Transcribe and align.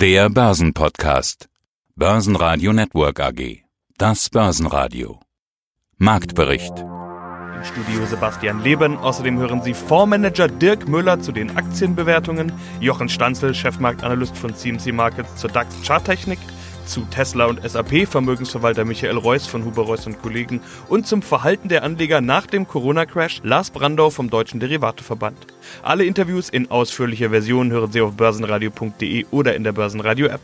Der 0.00 0.30
Börsenpodcast. 0.30 1.50
Börsenradio 1.94 2.72
Network 2.72 3.20
AG. 3.20 3.64
Das 3.98 4.30
Börsenradio. 4.30 5.20
Marktbericht. 5.98 6.72
Im 6.78 7.64
Studio 7.64 8.06
Sebastian 8.06 8.62
Leben. 8.62 8.96
Außerdem 8.96 9.36
hören 9.36 9.62
Sie 9.62 9.74
Fondsmanager 9.74 10.48
Dirk 10.48 10.88
Müller 10.88 11.20
zu 11.20 11.32
den 11.32 11.54
Aktienbewertungen, 11.54 12.50
Jochen 12.80 13.10
Stanzel, 13.10 13.54
Chefmarktanalyst 13.54 14.38
von 14.38 14.54
CMC 14.54 14.90
Markets 14.94 15.36
zur 15.36 15.50
DAX 15.50 15.76
Charttechnik, 15.86 16.38
zu 16.90 17.02
Tesla 17.02 17.46
und 17.46 17.60
SAP 17.62 18.08
Vermögensverwalter 18.08 18.84
Michael 18.84 19.16
Reuss 19.16 19.46
von 19.46 19.64
Huber 19.64 19.82
Reuss 19.82 20.06
und 20.06 20.20
Kollegen 20.20 20.60
und 20.88 21.06
zum 21.06 21.22
Verhalten 21.22 21.68
der 21.68 21.84
Anleger 21.84 22.20
nach 22.20 22.48
dem 22.48 22.66
Corona-Crash 22.66 23.42
Lars 23.44 23.70
Brandau 23.70 24.10
vom 24.10 24.28
Deutschen 24.28 24.58
Derivateverband. 24.58 25.38
Alle 25.82 26.04
Interviews 26.04 26.48
in 26.48 26.68
ausführlicher 26.68 27.30
Version 27.30 27.70
hören 27.70 27.92
Sie 27.92 28.00
auf 28.00 28.14
börsenradio.de 28.14 29.26
oder 29.30 29.54
in 29.54 29.62
der 29.62 29.72
Börsenradio-App. 29.72 30.40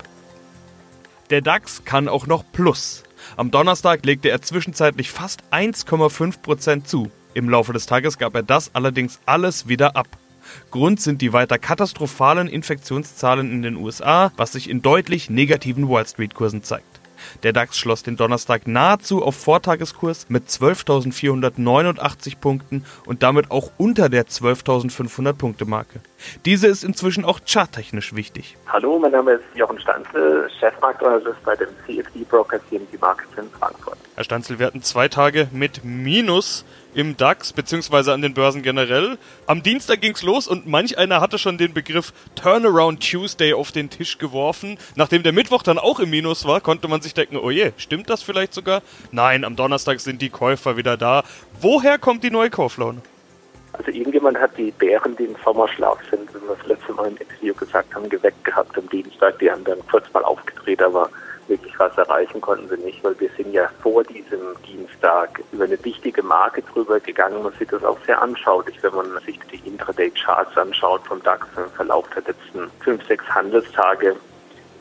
Der 1.30 1.40
DAX 1.40 1.84
kann 1.84 2.06
auch 2.06 2.28
noch 2.28 2.44
Plus. 2.52 3.02
Am 3.36 3.50
Donnerstag 3.50 4.06
legte 4.06 4.30
er 4.30 4.40
zwischenzeitlich 4.40 5.10
fast 5.10 5.42
1,5% 5.50 6.84
zu. 6.84 7.10
Im 7.34 7.50
Laufe 7.50 7.72
des 7.72 7.86
Tages 7.86 8.18
gab 8.18 8.36
er 8.36 8.44
das 8.44 8.70
allerdings 8.72 9.18
alles 9.26 9.66
wieder 9.66 9.96
ab. 9.96 10.06
Grund 10.70 11.00
sind 11.00 11.22
die 11.22 11.32
weiter 11.32 11.58
katastrophalen 11.58 12.48
Infektionszahlen 12.48 13.50
in 13.50 13.62
den 13.62 13.76
USA, 13.76 14.32
was 14.36 14.52
sich 14.52 14.70
in 14.70 14.82
deutlich 14.82 15.30
negativen 15.30 15.88
Wall 15.88 16.06
Street-Kursen 16.06 16.62
zeigt. 16.62 17.00
Der 17.42 17.52
DAX 17.52 17.78
schloss 17.78 18.02
den 18.02 18.16
Donnerstag 18.16 18.66
nahezu 18.66 19.22
auf 19.22 19.36
Vortageskurs 19.36 20.26
mit 20.28 20.48
12.489 20.48 22.38
Punkten 22.38 22.84
und 23.06 23.22
damit 23.22 23.50
auch 23.50 23.70
unter 23.78 24.08
der 24.08 24.26
12.500 24.26 25.32
Punkte 25.34 25.64
Marke. 25.64 26.00
Diese 26.44 26.66
ist 26.66 26.84
inzwischen 26.84 27.24
auch 27.24 27.40
charttechnisch 27.46 28.14
wichtig. 28.14 28.56
Hallo, 28.66 28.98
mein 28.98 29.12
Name 29.12 29.32
ist 29.32 29.44
Jochen 29.54 29.80
Stanzel, 29.80 30.50
Chefmarktanalyst 30.58 31.42
bei 31.44 31.56
dem 31.56 31.68
CFD-Broker 31.86 32.60
CMD 32.68 33.00
Markets 33.00 33.30
in 33.36 33.50
Frankfurt. 33.50 33.98
Herr 34.14 34.24
Stanzel, 34.24 34.58
wir 34.58 34.66
hatten 34.66 34.82
zwei 34.82 35.08
Tage 35.08 35.48
mit 35.52 35.84
Minus 35.84 36.64
im 36.96 37.16
DAX 37.16 37.52
beziehungsweise 37.52 38.14
an 38.14 38.22
den 38.22 38.32
Börsen 38.32 38.62
generell. 38.62 39.18
Am 39.46 39.62
Dienstag 39.62 40.00
ging's 40.00 40.22
los 40.22 40.48
und 40.48 40.66
manch 40.66 40.96
einer 40.96 41.20
hatte 41.20 41.38
schon 41.38 41.58
den 41.58 41.74
Begriff 41.74 42.14
Turnaround 42.34 43.06
Tuesday 43.06 43.52
auf 43.52 43.70
den 43.70 43.90
Tisch 43.90 44.16
geworfen. 44.16 44.78
Nachdem 44.94 45.22
der 45.22 45.32
Mittwoch 45.32 45.62
dann 45.62 45.78
auch 45.78 46.00
im 46.00 46.08
Minus 46.08 46.46
war, 46.46 46.62
konnte 46.62 46.88
man 46.88 47.02
sich 47.02 47.12
denken, 47.12 47.36
oh 47.36 47.50
je, 47.50 47.72
stimmt 47.76 48.08
das 48.08 48.22
vielleicht 48.22 48.54
sogar? 48.54 48.80
Nein, 49.12 49.44
am 49.44 49.56
Donnerstag 49.56 50.00
sind 50.00 50.22
die 50.22 50.30
Käufer 50.30 50.78
wieder 50.78 50.96
da. 50.96 51.22
Woher 51.60 51.98
kommt 51.98 52.24
die 52.24 52.30
neue 52.30 52.48
Kauflaune? 52.48 53.02
Also 53.74 53.90
irgendjemand 53.90 54.38
hat 54.38 54.56
die 54.56 54.70
Bären, 54.70 55.14
die 55.16 55.24
im 55.24 55.36
Sommerschlaf 55.44 55.98
sind, 56.10 56.30
wie 56.30 56.48
wir 56.48 56.56
das 56.56 56.66
letzte 56.66 56.94
Mal 56.94 57.08
im 57.08 57.16
Interview 57.18 57.52
gesagt 57.52 57.94
haben, 57.94 58.08
geweckt 58.08 58.42
gehabt 58.42 58.78
am 58.78 58.88
Dienstag. 58.88 59.38
Die 59.38 59.50
haben 59.50 59.64
dann 59.64 59.86
kurz 59.90 60.10
mal 60.14 60.24
aufgedreht, 60.24 60.80
aber 60.80 61.10
wirklich 61.48 61.78
was 61.78 61.96
erreichen 61.96 62.40
konnten 62.40 62.68
sie 62.68 62.82
nicht, 62.82 63.02
weil 63.04 63.18
wir 63.20 63.30
sind 63.36 63.52
ja 63.52 63.68
vor 63.80 64.02
diesem 64.04 64.40
Dienstag 64.66 65.40
über 65.52 65.64
eine 65.64 65.82
wichtige 65.84 66.22
Marke 66.22 66.62
drüber 66.62 67.00
gegangen. 67.00 67.42
Man 67.42 67.52
sieht 67.58 67.72
das 67.72 67.84
auch 67.84 67.98
sehr 68.06 68.20
anschaulich, 68.20 68.82
wenn 68.82 68.94
man 68.94 69.18
sich 69.24 69.38
die 69.52 69.66
Intraday-Charts 69.68 70.56
anschaut 70.56 71.02
vom 71.06 71.22
DAX 71.22 71.46
im 71.56 71.70
Verlauf 71.70 72.06
der 72.10 72.22
letzten 72.22 72.70
fünf, 72.80 73.06
sechs 73.06 73.24
Handelstage. 73.28 74.16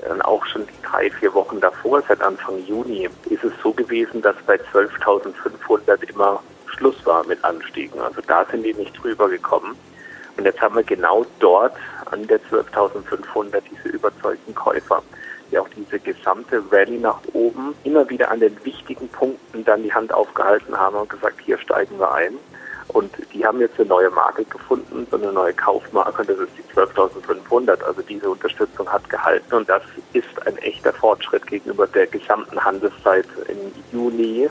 Dann 0.07 0.21
auch 0.21 0.45
schon 0.45 0.67
die 0.67 0.81
drei, 0.83 1.09
vier 1.09 1.33
Wochen 1.33 1.59
davor, 1.59 2.01
seit 2.07 2.21
Anfang 2.21 2.59
Juni, 2.65 3.09
ist 3.29 3.43
es 3.43 3.53
so 3.63 3.71
gewesen, 3.71 4.21
dass 4.21 4.35
bei 4.45 4.55
12.500 4.55 6.03
immer 6.09 6.41
Schluss 6.67 7.05
war 7.05 7.25
mit 7.25 7.43
Anstiegen. 7.43 7.99
Also 8.01 8.21
da 8.27 8.45
sind 8.45 8.63
die 8.63 8.73
nicht 8.73 9.01
drüber 9.01 9.29
gekommen. 9.29 9.75
Und 10.37 10.45
jetzt 10.45 10.61
haben 10.61 10.75
wir 10.75 10.83
genau 10.83 11.25
dort 11.39 11.75
an 12.11 12.27
der 12.27 12.39
12.500 12.51 13.61
diese 13.71 13.89
überzeugten 13.89 14.53
Käufer 14.53 15.01
die 15.51 15.57
auch 15.57 15.69
diese 15.69 15.99
gesamte 15.99 16.63
Rallye 16.71 16.97
nach 16.97 17.19
oben 17.33 17.75
immer 17.83 18.09
wieder 18.09 18.31
an 18.31 18.39
den 18.39 18.57
wichtigen 18.63 19.07
Punkten 19.09 19.63
dann 19.63 19.83
die 19.83 19.93
Hand 19.93 20.13
aufgehalten 20.13 20.77
haben 20.77 20.95
und 20.97 21.09
gesagt, 21.09 21.39
hier 21.45 21.57
steigen 21.57 21.99
wir 21.99 22.11
ein. 22.13 22.33
Und 22.89 23.11
die 23.33 23.45
haben 23.45 23.59
jetzt 23.59 23.79
eine 23.79 23.89
neue 23.89 24.11
Marke 24.11 24.45
gefunden, 24.45 25.07
so 25.09 25.17
eine 25.17 25.31
neue 25.31 25.53
Kaufmarke, 25.53 26.21
und 26.21 26.29
das 26.29 26.37
ist 26.37 26.51
die 26.57 26.79
12.500. 26.79 27.83
Also 27.83 28.01
diese 28.03 28.29
Unterstützung 28.29 28.87
hat 28.87 29.09
gehalten 29.09 29.55
und 29.55 29.67
das 29.67 29.81
ist 30.13 30.47
ein 30.47 30.57
echter 30.59 30.93
Fortschritt 30.93 31.47
gegenüber 31.47 31.87
der 31.87 32.07
gesamten 32.07 32.63
Handelszeit 32.63 33.25
im 33.47 33.57
Juni. 33.91 34.49